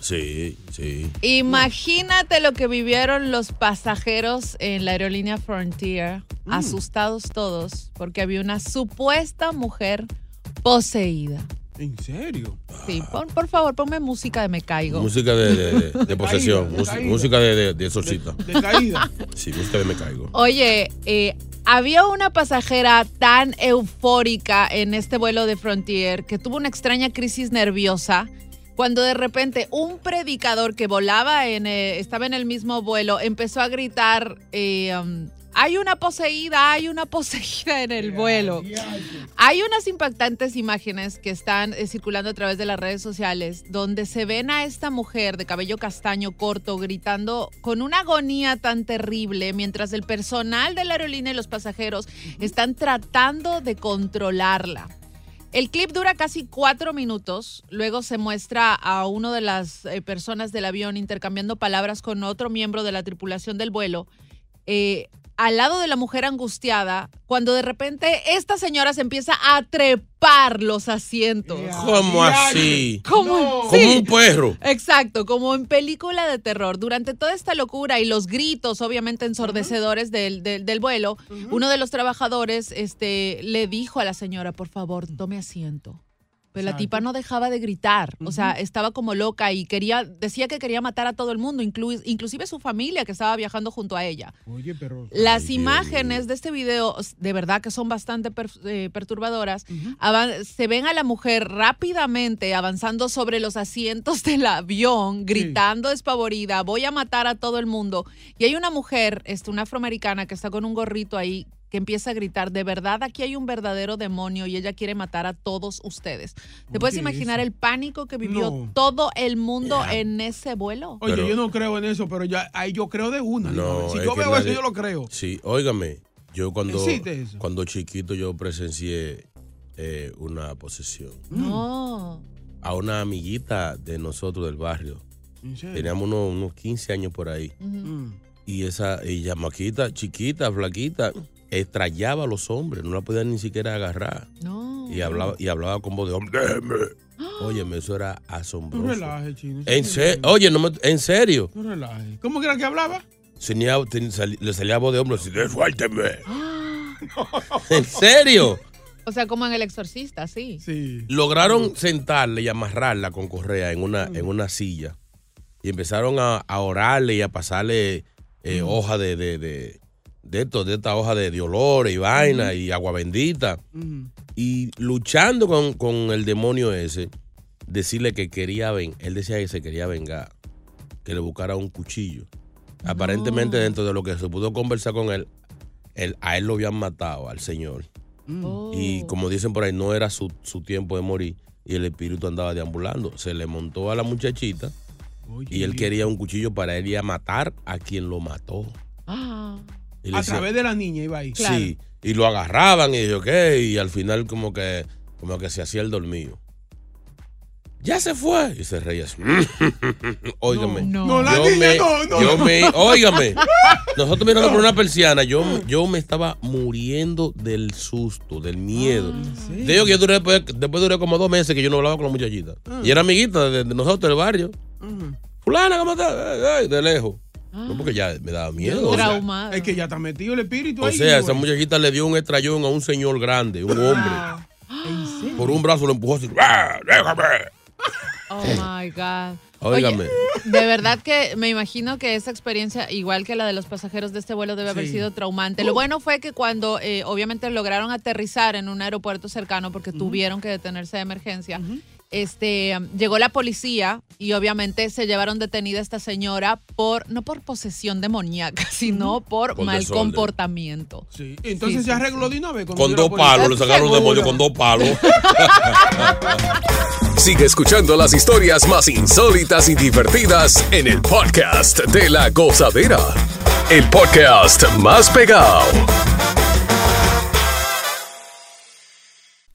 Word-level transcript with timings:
Sí, 0.00 0.56
sí. 0.72 1.10
Imagínate 1.22 2.40
lo 2.40 2.52
que 2.52 2.66
vivieron 2.66 3.30
los 3.30 3.52
pasajeros 3.52 4.56
en 4.58 4.84
la 4.84 4.92
aerolínea 4.92 5.36
Frontier, 5.38 6.22
asustados 6.46 7.24
todos, 7.24 7.90
porque 7.94 8.22
había 8.22 8.40
una 8.40 8.60
supuesta 8.60 9.52
mujer 9.52 10.06
poseída. 10.62 11.40
¿En 11.78 11.96
serio? 11.98 12.58
Sí, 12.86 13.02
pon- 13.10 13.28
por 13.28 13.48
favor, 13.48 13.74
ponme 13.74 14.00
música 14.00 14.42
de 14.42 14.48
Me 14.48 14.60
Caigo. 14.60 15.00
Música 15.00 15.34
de, 15.34 15.54
de- 15.56 15.90
de- 15.92 16.04
de 16.06 16.16
posesión. 16.16 16.70
de 16.72 16.78
Música- 16.78 16.96
caída. 16.96 17.10
música 17.10 17.38
de, 17.38 17.54
de, 17.56 17.74
de 17.74 17.86
exorcista. 17.86 18.32
De 18.32 18.52
caída. 18.60 19.10
Sí, 19.34 19.50
música 19.52 19.78
de 19.78 19.84
me 19.84 19.94
caigo. 19.94 20.28
Oye, 20.32 20.90
eh, 21.06 21.36
había 21.64 22.06
una 22.06 22.30
pasajera 22.30 23.06
tan 23.18 23.54
eufórica 23.58 24.68
en 24.70 24.92
este 24.92 25.16
vuelo 25.16 25.46
de 25.46 25.56
Frontier 25.56 26.24
que 26.24 26.38
tuvo 26.38 26.56
una 26.56 26.68
extraña 26.68 27.10
crisis 27.10 27.50
nerviosa 27.50 28.28
cuando 28.76 29.02
de 29.02 29.14
repente 29.14 29.68
un 29.70 29.98
predicador 29.98 30.74
que 30.74 30.86
volaba 30.86 31.46
en, 31.46 31.66
eh, 31.66 31.98
estaba 31.98 32.26
en 32.26 32.34
el 32.34 32.46
mismo 32.46 32.82
vuelo 32.82 33.20
empezó 33.20 33.60
a 33.60 33.68
gritar, 33.68 34.36
eh, 34.52 34.96
um, 34.96 35.28
hay 35.54 35.76
una 35.78 35.96
poseída, 35.96 36.72
hay 36.72 36.88
una 36.88 37.06
poseída 37.06 37.82
en 37.82 37.92
el 37.92 38.12
vuelo. 38.12 38.62
Hay 39.36 39.62
unas 39.62 39.86
impactantes 39.86 40.56
imágenes 40.56 41.18
que 41.18 41.30
están 41.30 41.74
eh, 41.74 41.86
circulando 41.86 42.30
a 42.30 42.34
través 42.34 42.58
de 42.58 42.66
las 42.66 42.78
redes 42.78 43.02
sociales 43.02 43.64
donde 43.68 44.06
se 44.06 44.24
ven 44.24 44.50
a 44.50 44.64
esta 44.64 44.90
mujer 44.90 45.36
de 45.36 45.46
cabello 45.46 45.76
castaño 45.78 46.32
corto 46.32 46.76
gritando 46.76 47.50
con 47.60 47.82
una 47.82 48.00
agonía 48.00 48.56
tan 48.56 48.84
terrible 48.84 49.52
mientras 49.52 49.92
el 49.92 50.02
personal 50.02 50.74
de 50.74 50.84
la 50.84 50.94
aerolínea 50.94 51.32
y 51.32 51.36
los 51.36 51.48
pasajeros 51.48 52.08
están 52.38 52.74
tratando 52.74 53.60
de 53.60 53.76
controlarla. 53.76 54.99
El 55.52 55.68
clip 55.70 55.90
dura 55.90 56.14
casi 56.14 56.46
cuatro 56.46 56.92
minutos. 56.92 57.64
Luego 57.70 58.02
se 58.02 58.18
muestra 58.18 58.72
a 58.72 59.06
una 59.06 59.32
de 59.32 59.40
las 59.40 59.84
eh, 59.84 60.00
personas 60.00 60.52
del 60.52 60.64
avión 60.64 60.96
intercambiando 60.96 61.56
palabras 61.56 62.02
con 62.02 62.22
otro 62.22 62.50
miembro 62.50 62.84
de 62.84 62.92
la 62.92 63.02
tripulación 63.02 63.58
del 63.58 63.70
vuelo. 63.70 64.06
eh, 64.66 65.08
al 65.46 65.56
lado 65.56 65.78
de 65.80 65.86
la 65.86 65.96
mujer 65.96 66.26
angustiada, 66.26 67.08
cuando 67.26 67.54
de 67.54 67.62
repente 67.62 68.34
esta 68.36 68.58
señora 68.58 68.92
se 68.92 69.00
empieza 69.00 69.32
a 69.42 69.62
trepar 69.62 70.62
los 70.62 70.88
asientos. 70.90 71.58
¿Cómo 71.86 72.22
así? 72.24 73.02
Como, 73.08 73.70
sí. 73.70 73.96
un 73.98 74.04
perro. 74.04 74.56
Exacto, 74.62 75.24
como 75.24 75.54
en 75.54 75.64
película 75.66 76.26
de 76.28 76.38
terror. 76.38 76.78
Durante 76.78 77.14
toda 77.14 77.32
esta 77.32 77.54
locura 77.54 78.00
y 78.00 78.04
los 78.04 78.26
gritos, 78.26 78.82
obviamente 78.82 79.24
ensordecedores 79.24 80.10
del, 80.10 80.42
del- 80.42 80.66
del 80.66 80.78
vuelo, 80.80 81.16
uno 81.50 81.70
de 81.70 81.78
los 81.78 81.90
trabajadores 81.90 82.70
este, 82.72 83.40
le 83.42 83.66
dijo 83.66 83.98
a 84.00 84.04
la 84.04 84.12
señora, 84.12 84.52
por 84.52 84.68
favor, 84.68 85.06
tome 85.06 85.38
asiento. 85.38 86.02
Pero 86.52 86.64
la 86.64 86.72
tipa 86.76 87.00
no 87.00 87.12
dejaba 87.12 87.48
de 87.48 87.60
gritar, 87.60 88.16
o 88.24 88.32
sea, 88.32 88.50
estaba 88.52 88.90
como 88.90 89.14
loca 89.14 89.52
y 89.52 89.66
quería, 89.66 90.04
decía 90.04 90.48
que 90.48 90.58
quería 90.58 90.80
matar 90.80 91.06
a 91.06 91.12
todo 91.12 91.30
el 91.30 91.38
mundo, 91.38 91.62
inclu- 91.62 92.02
inclusive 92.04 92.46
su 92.48 92.58
familia 92.58 93.04
que 93.04 93.12
estaba 93.12 93.36
viajando 93.36 93.70
junto 93.70 93.96
a 93.96 94.04
ella. 94.04 94.34
Oye, 94.46 94.74
pero. 94.74 95.06
Las 95.12 95.48
imágenes 95.50 96.26
de 96.26 96.34
este 96.34 96.50
video, 96.50 96.96
de 97.18 97.32
verdad 97.32 97.60
que 97.60 97.70
son 97.70 97.88
bastante 97.88 98.32
per- 98.32 98.50
eh, 98.64 98.90
perturbadoras. 98.92 99.64
Se 100.44 100.66
ven 100.66 100.86
a 100.88 100.92
la 100.92 101.04
mujer 101.04 101.48
rápidamente 101.48 102.54
avanzando 102.54 103.08
sobre 103.08 103.40
los 103.40 103.56
asientos 103.56 104.22
del 104.24 104.44
avión, 104.46 105.24
gritando 105.26 105.88
despavorida, 105.90 106.62
voy 106.62 106.84
a 106.84 106.90
matar 106.90 107.26
a 107.26 107.34
todo 107.36 107.58
el 107.58 107.66
mundo. 107.66 108.04
Y 108.38 108.44
hay 108.44 108.56
una 108.56 108.70
mujer, 108.70 109.22
este, 109.24 109.50
una 109.50 109.62
afroamericana, 109.62 110.26
que 110.26 110.34
está 110.34 110.50
con 110.50 110.64
un 110.64 110.74
gorrito 110.74 111.16
ahí 111.16 111.46
que 111.70 111.76
empieza 111.78 112.10
a 112.10 112.14
gritar, 112.14 112.50
de 112.52 112.64
verdad 112.64 113.02
aquí 113.02 113.22
hay 113.22 113.36
un 113.36 113.46
verdadero 113.46 113.96
demonio 113.96 114.46
y 114.46 114.56
ella 114.56 114.72
quiere 114.72 114.94
matar 114.94 115.26
a 115.26 115.32
todos 115.34 115.80
ustedes. 115.84 116.34
¿Te 116.70 116.78
puedes 116.78 116.96
imaginar 116.96 117.38
eso. 117.40 117.46
el 117.46 117.52
pánico 117.52 118.06
que 118.06 118.16
vivió 118.16 118.50
No. 118.50 118.70
todo 118.74 119.10
el 119.14 119.36
mundo 119.36 119.80
en 119.90 120.20
ese 120.20 120.54
vuelo? 120.54 120.98
Oye, 121.00 121.14
Pero- 121.14 121.28
yo 121.28 121.36
no 121.36 121.50
creo 121.50 121.78
en 121.78 121.84
eso, 121.84 122.08
pero 122.08 122.24
ya 122.24 122.50
ahí 122.52 122.72
yo 122.72 122.88
creo 122.88 123.10
de 123.10 123.20
una. 123.20 123.50
No, 123.52 123.88
si 123.90 123.98
yo 123.98 124.14
veo 124.16 124.34
eso, 124.34 124.44
nadie- 124.44 124.54
yo 124.54 124.62
lo 124.62 124.72
creo. 124.72 125.06
Sí, 125.10 125.40
óigame, 125.44 126.00
yo 126.34 126.52
cuando, 126.52 126.84
eso. 126.86 127.38
cuando 127.38 127.64
chiquito 127.64 128.14
yo 128.14 128.34
presencié 128.36 129.26
eh, 129.76 130.12
una 130.18 130.54
posesión. 130.56 131.12
No. 131.30 132.20
A 132.60 132.74
una 132.74 133.00
amiguita 133.00 133.76
de 133.78 133.96
nosotros 133.98 134.44
del 134.44 134.56
barrio. 134.56 135.00
Teníamos 135.58 136.04
unos, 136.04 136.34
unos 136.34 136.52
15 136.52 136.92
años 136.92 137.12
por 137.12 137.30
ahí. 137.30 137.52
Mm. 137.58 138.08
Y 138.44 138.64
esa 138.64 139.02
ella 139.02 139.34
maquita, 139.36 139.90
chiquita, 139.94 140.52
flaquita, 140.52 141.12
estrellaba 141.50 142.24
a 142.24 142.26
los 142.26 142.50
hombres, 142.50 142.84
no 142.84 142.94
la 142.94 143.00
podían 143.00 143.30
ni 143.30 143.38
siquiera 143.38 143.74
agarrar. 143.74 144.28
No. 144.42 144.88
Y 144.90 145.00
hablaba, 145.02 145.34
y 145.38 145.48
hablaba 145.48 145.80
con 145.80 145.96
voz 145.96 146.08
de 146.08 146.14
hombre. 146.14 146.40
"Déjeme". 146.40 146.74
Óyeme, 147.42 147.78
eso 147.78 147.96
era 147.96 148.20
No 148.28 148.36
asombroso. 148.36 148.86
relaje, 148.86 149.34
chino. 149.34 149.62
En 149.66 149.84
se- 149.84 150.18
Oye, 150.24 150.50
no 150.50 150.58
me- 150.58 150.72
en 150.82 150.98
serio. 150.98 151.50
No 151.54 151.62
relaje. 151.62 152.18
¿Cómo 152.20 152.40
que 152.40 152.46
era 152.46 152.56
que 152.56 152.64
hablaba? 152.64 153.02
Tenía- 153.44 153.82
ten- 153.90 154.10
le 154.40 154.52
salía 154.52 154.78
voz 154.78 154.92
de 154.92 154.98
hombre 154.98 155.16
así, 155.16 155.30
suélteme. 155.52 156.02
¿En 157.70 157.84
serio? 157.84 158.58
O 159.06 159.12
sea, 159.12 159.26
como 159.26 159.46
en 159.46 159.52
El 159.52 159.62
Exorcista, 159.62 160.26
sí. 160.26 160.58
Sí. 160.60 161.04
Lograron 161.08 161.74
sentarle 161.74 162.42
y 162.42 162.48
amarrarla 162.48 163.10
con 163.10 163.28
correa 163.28 163.72
en 163.72 163.82
una, 163.82 164.04
en 164.04 164.26
una 164.26 164.48
silla. 164.48 164.96
Y 165.62 165.70
empezaron 165.70 166.18
a, 166.18 166.36
a 166.38 166.60
orarle 166.60 167.14
y 167.14 167.22
a 167.22 167.28
pasarle 167.28 168.04
eh, 168.42 168.62
hoja 168.62 168.98
de, 168.98 169.16
de, 169.16 169.38
de, 169.38 169.80
de 170.22 170.42
esto, 170.42 170.64
de 170.64 170.74
esta 170.74 170.94
hoja 170.96 171.14
de, 171.14 171.30
de 171.30 171.40
olores 171.40 171.94
y 171.94 171.98
vaina 171.98 172.54
y 172.54 172.70
agua 172.70 172.92
bendita. 172.92 173.58
Y 174.36 174.70
luchando 174.78 175.46
con, 175.48 175.72
con 175.74 175.94
el 176.12 176.24
demonio 176.24 176.72
ese, 176.72 177.08
decirle 177.66 178.12
que 178.12 178.28
quería 178.30 178.70
ven, 178.72 178.94
él 178.98 179.14
decía 179.14 179.38
que 179.38 179.48
se 179.48 179.60
quería 179.62 179.86
vengar. 179.86 180.32
que 181.04 181.14
le 181.14 181.20
buscara 181.20 181.56
un 181.56 181.68
cuchillo. 181.68 182.26
Aparentemente, 182.84 183.56
dentro 183.56 183.84
de 183.84 183.92
lo 183.92 184.02
que 184.02 184.16
se 184.18 184.28
pudo 184.28 184.52
conversar 184.52 184.92
con 184.92 185.10
él, 185.10 185.26
él- 185.94 186.16
a 186.20 186.36
él 186.38 186.44
lo 186.46 186.54
habían 186.54 186.74
matado, 186.74 187.28
al 187.28 187.40
señor. 187.40 187.84
Oh. 188.42 188.70
Y 188.74 189.04
como 189.06 189.28
dicen 189.28 189.52
por 189.52 189.64
ahí, 189.64 189.72
no 189.72 189.92
era 189.94 190.08
su, 190.10 190.30
su 190.42 190.62
tiempo 190.62 190.96
de 190.96 191.02
morir 191.02 191.36
y 191.64 191.74
el 191.74 191.84
espíritu 191.84 192.26
andaba 192.26 192.54
deambulando. 192.54 193.16
Se 193.18 193.34
le 193.34 193.46
montó 193.46 193.90
a 193.90 193.96
la 193.96 194.02
muchachita 194.02 194.70
y 195.50 195.62
él 195.64 195.74
quería 195.76 196.06
un 196.06 196.16
cuchillo 196.16 196.52
para 196.52 196.76
él 196.76 196.86
ir 196.86 196.98
a 196.98 197.02
matar 197.02 197.52
a 197.64 197.78
quien 197.78 198.08
lo 198.08 198.20
mató. 198.20 198.64
Ah. 199.06 199.58
Y 200.02 200.14
A 200.14 200.18
decía- 200.18 200.34
través 200.34 200.54
de 200.54 200.62
la 200.62 200.74
niña 200.74 201.02
iba 201.02 201.18
ahí. 201.18 201.32
Sí, 201.34 201.78
y 202.02 202.14
lo 202.14 202.26
agarraban 202.26 202.94
y 202.94 202.98
dije, 202.98 203.14
ok, 203.14 203.28
y 203.60 203.78
al 203.78 203.90
final 203.90 204.26
como 204.26 204.52
que, 204.52 204.86
como 205.18 205.38
que 205.38 205.50
se 205.50 205.62
hacía 205.62 205.82
el 205.82 205.90
dormido. 205.90 206.38
Ya 207.82 207.98
se 207.98 208.14
fue. 208.14 208.54
Y 208.58 208.64
se 208.64 208.78
reía 208.78 209.04
así. 209.04 209.16
Óigame. 210.40 210.82
No, 210.82 211.06
no, 211.06 211.22
la 211.22 211.34
yo 211.36 211.44
niña 211.44 211.56
me, 211.56 211.76
no, 211.78 212.04
no, 212.04 212.20
yo 212.22 212.36
no. 212.36 212.44
me, 212.44 212.62
óigame. 212.74 213.34
Nosotros 213.96 214.26
mirando 214.26 214.50
por 214.50 214.60
una 214.60 214.74
persiana, 214.74 215.22
yo, 215.24 215.42
yo 215.66 215.86
me 215.86 215.98
estaba 215.98 216.36
muriendo 216.42 217.32
del 217.36 217.72
susto, 217.72 218.38
del 218.40 218.58
miedo. 218.58 219.14
Te 219.48 219.72
digo 219.72 219.86
que 219.86 219.92
yo 219.92 219.98
duré, 219.98 220.14
después, 220.14 220.42
después 220.54 220.82
duré 220.82 220.98
como 220.98 221.16
dos 221.16 221.30
meses 221.30 221.54
que 221.54 221.62
yo 221.62 221.70
no 221.70 221.78
hablaba 221.78 221.96
con 221.96 222.04
la 222.04 222.12
muchachita. 222.12 222.54
Ah. 222.66 222.82
Y 222.84 222.90
era 222.90 223.00
amiguita 223.00 223.48
de, 223.48 223.64
de 223.64 223.74
nosotros 223.74 224.10
del 224.10 224.14
barrio. 224.16 224.50
Fulana, 225.40 225.78
¿cómo 225.78 225.92
estás? 225.92 226.12
Ay, 226.14 226.40
ay, 226.60 226.68
de 226.68 226.82
lejos. 226.82 227.14
No, 227.52 227.76
porque 227.76 227.92
ya 227.94 228.14
me 228.22 228.30
daba 228.32 228.52
miedo. 228.52 228.90
o 228.90 228.94
sea, 228.96 229.06
Traumado. 229.08 229.52
Es 229.52 229.62
que 229.62 229.74
ya 229.74 229.84
está 229.84 229.98
metido 229.98 230.34
el 230.34 230.40
espíritu 230.40 230.82
o 230.82 230.86
ahí. 230.86 230.96
sea, 230.96 231.18
esa 231.18 231.32
güey. 231.32 231.38
muchachita 231.46 231.78
le 231.78 231.90
dio 231.90 232.06
un 232.06 232.16
estrellón 232.16 232.64
a 232.64 232.68
un 232.68 232.80
señor 232.80 233.18
grande, 233.18 233.64
un 233.64 233.72
hombre. 233.78 234.10
Por 235.36 235.50
un 235.50 235.60
brazo 235.62 235.86
lo 235.86 235.92
empujó 235.92 236.16
así. 236.16 236.30
¡Ah, 236.38 236.78
déjame! 236.86 237.22
Oh 238.30 238.42
my 238.44 238.90
God. 238.90 239.36
Óigame. 239.62 240.04
De 240.44 240.64
verdad 240.66 241.00
que 241.00 241.34
me 241.36 241.48
imagino 241.48 241.98
que 241.98 242.14
esa 242.14 242.30
experiencia, 242.30 242.90
igual 242.90 243.24
que 243.26 243.34
la 243.36 243.44
de 243.46 243.52
los 243.52 243.66
pasajeros 243.66 244.12
de 244.12 244.20
este 244.20 244.32
vuelo, 244.32 244.56
debe 244.56 244.70
haber 244.70 244.86
Sí. 244.86 244.92
sido 244.92 245.10
traumante. 245.10 245.64
Lo 245.64 245.74
bueno 245.74 246.00
fue 246.00 246.20
que 246.20 246.32
cuando 246.32 246.78
eh, 246.80 247.02
obviamente 247.04 247.50
lograron 247.50 247.90
aterrizar 247.90 248.54
en 248.56 248.68
un 248.68 248.80
aeropuerto 248.80 249.28
cercano 249.28 249.70
porque 249.72 249.92
tuvieron 249.92 250.40
que 250.40 250.48
detenerse 250.48 250.96
de 250.96 251.02
emergencia, 251.02 251.60
este, 252.10 252.78
llegó 252.96 253.18
la 253.18 253.28
policía 253.28 254.00
y 254.18 254.32
obviamente 254.32 254.90
se 254.90 255.06
llevaron 255.06 255.38
detenida 255.38 255.78
a 255.78 255.82
esta 255.82 255.98
señora 256.00 256.58
por, 256.76 257.08
no 257.10 257.22
por 257.22 257.40
posesión 257.40 258.00
demoníaca, 258.00 258.66
sino 258.70 259.20
por, 259.20 259.54
Por 259.56 259.64
mal 259.64 259.80
desorden. 259.80 260.04
comportamiento. 260.04 261.06
Sí. 261.16 261.36
Entonces 261.42 261.78
Sí, 261.80 261.84
se 261.84 261.84
sí, 261.84 261.90
arregló 261.90 262.28
de 262.28 262.38
una 262.38 262.52
vez. 262.52 262.66
Con 262.66 262.94
dos 262.96 263.10
palos, 263.10 263.50
le 263.50 263.56
sacaron 263.56 263.88
un 263.88 263.94
demonio 263.94 264.22
con 264.22 264.36
dos 264.38 264.50
palos. 264.52 264.88
Sigue 267.16 267.44
escuchando 267.44 267.96
las 267.96 268.14
historias 268.14 268.66
más 268.66 268.88
insólitas 268.88 269.68
y 269.68 269.74
divertidas 269.74 270.64
en 270.70 270.86
el 270.86 271.02
podcast 271.02 271.80
de 271.86 272.08
la 272.08 272.30
gozadera. 272.30 272.98
El 273.70 273.84
podcast 273.90 274.64
más 274.78 275.10
pegado. 275.10 275.62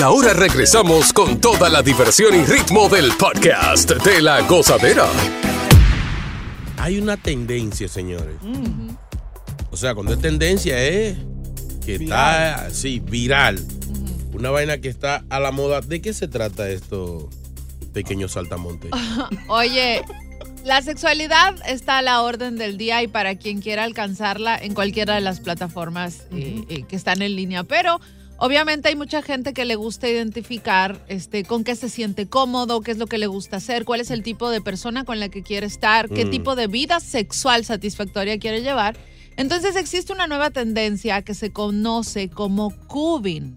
Y 0.00 0.02
ahora 0.02 0.32
regresamos 0.32 1.12
con 1.12 1.42
toda 1.42 1.68
la 1.68 1.82
diversión 1.82 2.34
y 2.34 2.42
ritmo 2.46 2.88
del 2.88 3.12
podcast 3.18 3.90
de 3.90 4.22
la 4.22 4.40
gozadera. 4.40 5.04
Hay 6.78 6.98
una 6.98 7.18
tendencia, 7.18 7.86
señores. 7.86 8.36
O 9.70 9.76
sea, 9.76 9.94
cuando 9.94 10.14
es 10.14 10.18
tendencia 10.18 10.82
es 10.82 11.18
que 11.84 11.96
está 11.96 12.64
así, 12.64 12.98
viral. 12.98 13.62
Una 14.32 14.48
vaina 14.48 14.78
que 14.78 14.88
está 14.88 15.22
a 15.28 15.38
la 15.38 15.52
moda. 15.52 15.82
¿De 15.82 16.00
qué 16.00 16.14
se 16.14 16.28
trata 16.28 16.70
esto, 16.70 17.28
pequeño 17.92 18.26
saltamonte? 18.26 18.88
Oye, 19.48 20.02
la 20.64 20.80
sexualidad 20.80 21.56
está 21.68 21.98
a 21.98 22.02
la 22.02 22.22
orden 22.22 22.56
del 22.56 22.78
día 22.78 23.02
y 23.02 23.06
para 23.06 23.34
quien 23.34 23.60
quiera 23.60 23.84
alcanzarla 23.84 24.56
en 24.56 24.72
cualquiera 24.72 25.14
de 25.16 25.20
las 25.20 25.40
plataformas 25.40 26.24
eh, 26.32 26.64
eh, 26.70 26.84
que 26.88 26.96
están 26.96 27.20
en 27.20 27.36
línea. 27.36 27.64
Pero 27.64 28.00
obviamente 28.40 28.88
hay 28.88 28.96
mucha 28.96 29.22
gente 29.22 29.52
que 29.52 29.64
le 29.64 29.76
gusta 29.76 30.08
identificar 30.08 30.98
este, 31.08 31.44
con 31.44 31.62
qué 31.62 31.76
se 31.76 31.88
siente 31.88 32.26
cómodo, 32.26 32.80
qué 32.80 32.90
es 32.90 32.98
lo 32.98 33.06
que 33.06 33.18
le 33.18 33.28
gusta 33.28 33.58
hacer, 33.58 33.84
cuál 33.84 34.00
es 34.00 34.10
el 34.10 34.22
tipo 34.24 34.50
de 34.50 34.60
persona 34.60 35.04
con 35.04 35.20
la 35.20 35.28
que 35.28 35.42
quiere 35.44 35.66
estar, 35.66 36.08
qué 36.08 36.24
Mm. 36.24 36.30
tipo 36.30 36.56
de 36.56 36.66
vida 36.66 36.98
sexual 37.00 37.64
satisfactoria 37.64 38.38
quiere 38.38 38.62
llevar. 38.62 38.96
Entonces 39.36 39.76
existe 39.76 40.12
una 40.12 40.26
nueva 40.26 40.50
tendencia 40.50 41.22
que 41.22 41.34
se 41.34 41.50
conoce 41.52 42.28
como 42.28 42.74
cubing. 42.88 43.54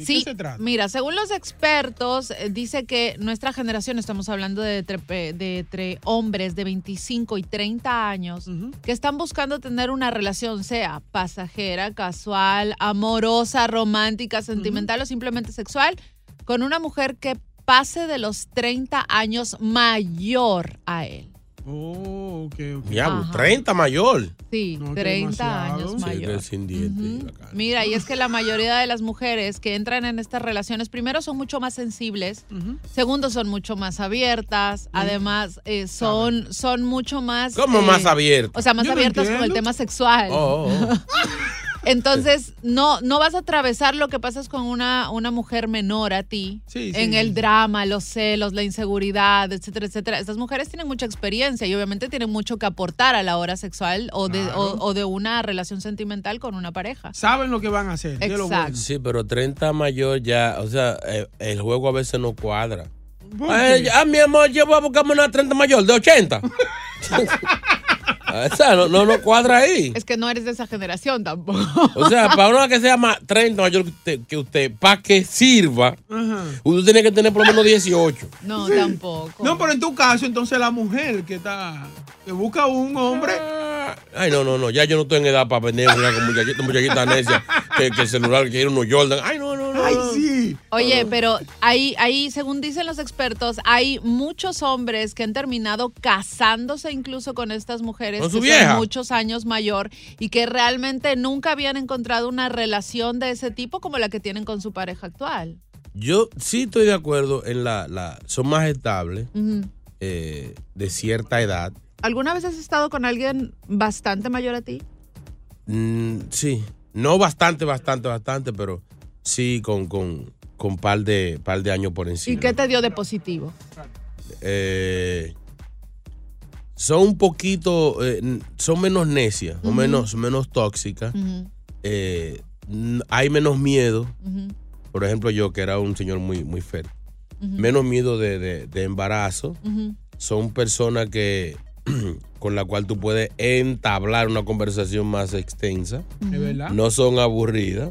¿De 0.00 0.06
Sí, 0.06 0.14
qué 0.24 0.30
se 0.30 0.34
trata? 0.34 0.58
mira, 0.58 0.88
según 0.88 1.14
los 1.14 1.30
expertos, 1.30 2.30
eh, 2.32 2.48
dice 2.50 2.84
que 2.86 3.16
nuestra 3.18 3.52
generación, 3.52 3.98
estamos 3.98 4.28
hablando 4.28 4.62
de, 4.62 4.78
entre- 4.78 5.28
eh, 5.28 5.32
de 5.32 5.58
entre 5.58 5.98
hombres 6.04 6.54
de 6.56 6.64
25 6.64 7.36
y 7.38 7.42
30 7.42 8.08
años, 8.10 8.46
que 8.82 8.92
están 8.92 9.18
buscando 9.18 9.60
tener 9.60 9.90
una 9.90 10.10
relación, 10.10 10.64
sea 10.64 11.02
pasajera, 11.12 11.92
casual, 11.94 12.74
amorosa, 12.78 13.66
romántica, 13.66 14.42
sentimental 14.42 15.00
o 15.02 15.06
simplemente 15.06 15.52
sexual, 15.52 15.96
con 16.44 16.62
una 16.62 16.78
mujer 16.78 17.16
que 17.16 17.38
pase 17.64 18.06
de 18.06 18.18
los 18.18 18.48
30 18.48 19.04
años 19.08 19.56
mayor 19.60 20.80
a 20.86 21.06
él. 21.06 21.29
Oh, 21.66 22.46
ok, 22.46 22.54
ok. 22.78 22.84
Diablo, 22.88 23.22
Ajá. 23.22 23.32
30 23.32 23.74
mayor. 23.74 24.28
Sí, 24.50 24.78
No, 24.80 24.94
que 24.94 25.00
30 25.02 25.44
demasiado. 25.44 25.74
años 25.74 25.90
Sí, 25.92 26.06
mayor. 26.06 26.36
que 26.36 26.42
sin 26.42 26.66
dientes. 26.66 27.32
Mira, 27.52 27.86
y 27.86 27.94
es 27.94 28.04
que 28.04 28.16
la 28.16 28.28
mayoría 28.28 28.78
de 28.78 28.86
las 28.86 29.02
mujeres 29.02 29.60
que 29.60 29.74
entran 29.74 30.04
en 30.04 30.18
estas 30.18 30.42
relaciones, 30.42 30.88
primero 30.88 31.22
son 31.22 31.36
mucho 31.36 31.60
más 31.60 31.74
sensibles, 31.74 32.44
segundo 32.92 33.30
son 33.30 33.48
mucho 33.48 33.76
más 33.76 34.00
abiertas, 34.00 34.88
además 34.92 35.60
eh, 35.64 35.86
son, 35.86 36.52
son 36.52 36.82
mucho 36.82 37.20
más... 37.20 37.54
¿Cómo 37.54 37.80
eh, 37.80 37.82
más 37.82 38.06
abiertas? 38.06 38.58
O 38.58 38.62
sea, 38.62 38.74
más 38.74 38.86
Yo 38.86 38.92
no 38.92 38.98
abiertas 38.98 39.28
con 39.28 39.44
el 39.44 39.52
tema 39.52 39.72
sexual. 39.72 40.28
Oh, 40.30 40.68
oh, 40.70 40.88
oh. 40.92 40.98
Entonces, 41.84 42.52
no, 42.62 43.00
no 43.00 43.18
vas 43.18 43.34
a 43.34 43.38
atravesar 43.38 43.94
lo 43.94 44.08
que 44.08 44.20
pasa 44.20 44.40
con 44.48 44.62
una, 44.62 45.10
una 45.10 45.30
mujer 45.30 45.66
menor 45.68 46.12
a 46.12 46.22
ti 46.22 46.60
Sí, 46.66 46.92
en 46.94 47.12
sí, 47.12 47.16
el 47.16 47.28
sí. 47.28 47.32
drama, 47.34 47.86
los 47.86 48.04
celos, 48.04 48.52
la 48.52 48.62
inseguridad, 48.62 49.52
etcétera, 49.52 49.86
etcétera. 49.86 50.18
Estas 50.18 50.36
mujeres 50.36 50.68
tienen 50.68 50.86
mucha 50.88 51.06
experiencia 51.06 51.66
y 51.66 51.74
obviamente 51.74 52.08
tienen 52.08 52.30
mucho 52.30 52.58
que 52.58 52.66
aportar 52.66 53.14
a 53.14 53.22
la 53.22 53.36
hora 53.38 53.56
sexual 53.56 54.10
o 54.12 54.28
de, 54.28 54.42
o, 54.54 54.76
o 54.78 54.94
de 54.94 55.04
una 55.04 55.42
relación 55.42 55.80
sentimental 55.80 56.38
con 56.38 56.54
una 56.54 56.70
pareja. 56.72 57.12
Saben 57.14 57.50
lo 57.50 57.60
que 57.60 57.68
van 57.68 57.88
a 57.88 57.92
hacer. 57.94 58.18
es 58.20 58.28
lo 58.30 58.44
Exacto. 58.44 58.56
bueno. 58.62 58.76
Sí, 58.76 58.98
pero 58.98 59.24
30 59.26 59.72
mayor 59.72 60.22
ya, 60.22 60.56
o 60.60 60.66
sea, 60.68 60.98
eh, 61.06 61.26
el 61.38 61.60
juego 61.60 61.88
a 61.88 61.92
veces 61.92 62.20
no 62.20 62.32
cuadra. 62.34 62.86
Ah, 63.48 64.04
mi 64.06 64.18
amor, 64.18 64.50
yo 64.50 64.66
voy 64.66 64.74
a 64.76 64.80
buscarme 64.80 65.12
una 65.12 65.30
30 65.30 65.54
mayor 65.54 65.84
de 65.84 65.92
80. 65.92 66.40
o 68.52 68.56
sea, 68.56 68.74
no, 68.74 68.88
no, 68.88 69.04
no 69.06 69.20
cuadra 69.20 69.58
ahí. 69.58 69.92
Es 69.94 70.04
que 70.04 70.16
no 70.16 70.28
eres 70.30 70.44
de 70.44 70.50
esa 70.52 70.66
generación 70.66 71.22
tampoco. 71.24 71.60
O 71.94 72.08
sea, 72.08 72.28
para 72.30 72.48
una 72.48 72.68
que 72.68 72.80
sea 72.80 72.96
más 72.96 73.18
30 73.26 73.60
mayor 73.62 73.84
que 73.84 73.90
usted, 73.90 74.20
que 74.26 74.36
usted 74.36 74.72
para 74.78 75.00
que 75.02 75.24
sirva, 75.24 75.96
usted 76.64 76.84
tiene 76.84 77.02
que 77.02 77.12
tener 77.12 77.32
por 77.32 77.42
lo 77.46 77.52
menos 77.52 77.64
18. 77.64 78.26
No, 78.42 78.66
Sí. 78.66 78.72
tampoco. 78.76 79.44
No, 79.44 79.58
pero 79.58 79.72
en 79.72 79.80
tu 79.80 79.94
caso, 79.94 80.26
entonces 80.26 80.58
la 80.58 80.70
mujer 80.70 81.22
que 81.24 81.34
está, 81.36 81.86
que 82.24 82.32
busca 82.32 82.66
un 82.66 82.96
hombre. 82.96 83.32
Ay, 84.16 84.30
no, 84.30 84.44
no, 84.44 84.56
no, 84.56 84.70
ya 84.70 84.84
yo 84.84 84.96
no 84.96 85.02
estoy 85.02 85.18
en 85.18 85.26
edad 85.26 85.48
para 85.48 85.60
jugar 85.70 86.14
con 86.14 86.26
muchachita, 86.26 86.62
muchachita 86.62 87.06
necia, 87.06 87.44
que, 87.76 87.90
que 87.90 88.02
el 88.02 88.08
celular 88.08 88.48
quiere 88.48 88.68
unos 88.68 88.86
Jordan. 88.88 89.18
Ay, 89.22 89.38
no. 89.38 89.49
Sí. 90.40 90.56
Oye, 90.70 91.06
pero 91.08 91.38
ahí, 91.60 91.94
ahí, 91.98 92.30
según 92.30 92.60
dicen 92.60 92.86
los 92.86 92.98
expertos, 92.98 93.58
hay 93.64 93.98
muchos 94.00 94.62
hombres 94.62 95.14
que 95.14 95.22
han 95.22 95.32
terminado 95.32 95.92
casándose 96.00 96.92
incluso 96.92 97.34
con 97.34 97.50
estas 97.50 97.82
mujeres 97.82 98.20
Con 98.20 98.30
que 98.30 98.66
son 98.66 98.76
muchos 98.76 99.10
años 99.10 99.44
mayor 99.44 99.90
y 100.18 100.28
que 100.28 100.46
realmente 100.46 101.16
nunca 101.16 101.52
habían 101.52 101.76
encontrado 101.76 102.28
una 102.28 102.48
relación 102.48 103.18
de 103.18 103.30
ese 103.30 103.50
tipo 103.50 103.80
como 103.80 103.98
la 103.98 104.08
que 104.08 104.20
tienen 104.20 104.44
con 104.44 104.60
su 104.60 104.72
pareja 104.72 105.06
actual. 105.06 105.58
Yo 105.92 106.28
sí 106.38 106.62
estoy 106.62 106.86
de 106.86 106.92
acuerdo 106.92 107.44
en 107.44 107.64
la, 107.64 107.88
la 107.88 108.18
son 108.26 108.46
más 108.46 108.68
estables 108.68 109.26
eh, 110.00 110.54
de 110.74 110.90
cierta 110.90 111.40
edad. 111.40 111.72
¿Alguna 112.02 112.32
vez 112.32 112.44
has 112.44 112.54
estado 112.54 112.88
con 112.90 113.04
alguien 113.04 113.54
bastante 113.66 114.30
mayor 114.30 114.54
a 114.54 114.62
ti? 114.62 114.82
Mm, 115.66 116.20
sí, 116.30 116.64
no 116.92 117.18
bastante, 117.18 117.64
bastante, 117.64 118.08
bastante, 118.08 118.52
pero 118.52 118.82
sí 119.22 119.60
con 119.62 119.86
con 119.86 120.32
con 120.56 120.76
par 120.76 121.00
de 121.04 121.40
par 121.42 121.62
de 121.62 121.72
años 121.72 121.92
por 121.92 122.06
¿Y 122.08 122.10
encima. 122.10 122.40
qué 122.40 122.52
te 122.52 122.68
dio 122.68 122.82
de 122.82 122.90
positivo? 122.90 123.52
Eh, 124.42 125.34
son 126.74 127.00
un 127.02 127.18
poquito, 127.18 128.04
eh, 128.04 128.20
son 128.56 128.80
menos 128.80 129.06
necias 129.06 129.56
o 129.62 129.68
Ujú. 129.68 129.74
menos 129.76 130.14
menos 130.14 130.48
tóxicas. 130.50 131.14
Eh, 131.82 132.40
hay 133.08 133.30
menos 133.30 133.58
miedo. 133.58 134.06
Por 134.92 135.04
ejemplo, 135.04 135.30
yo 135.30 135.52
que 135.52 135.60
era 135.60 135.78
un 135.78 135.96
señor 135.96 136.18
muy 136.18 136.44
muy 136.44 136.60
fértil. 136.60 136.92
Menos 137.40 137.84
miedo 137.84 138.18
de, 138.18 138.38
de- 138.38 138.66
de 138.66 138.82
embarazo. 138.82 139.56
son 140.18 140.52
personas 140.52 141.08
que 141.08 141.56
con 142.40 142.56
la 142.56 142.64
cual 142.64 142.86
tú 142.86 142.98
puedes 142.98 143.30
entablar 143.38 144.26
una 144.26 144.44
conversación 144.44 145.06
más 145.06 145.32
extensa. 145.34 146.02
Es 146.32 146.40
verdad. 146.40 146.70
No 146.70 146.90
son 146.90 147.20
aburridas. 147.20 147.90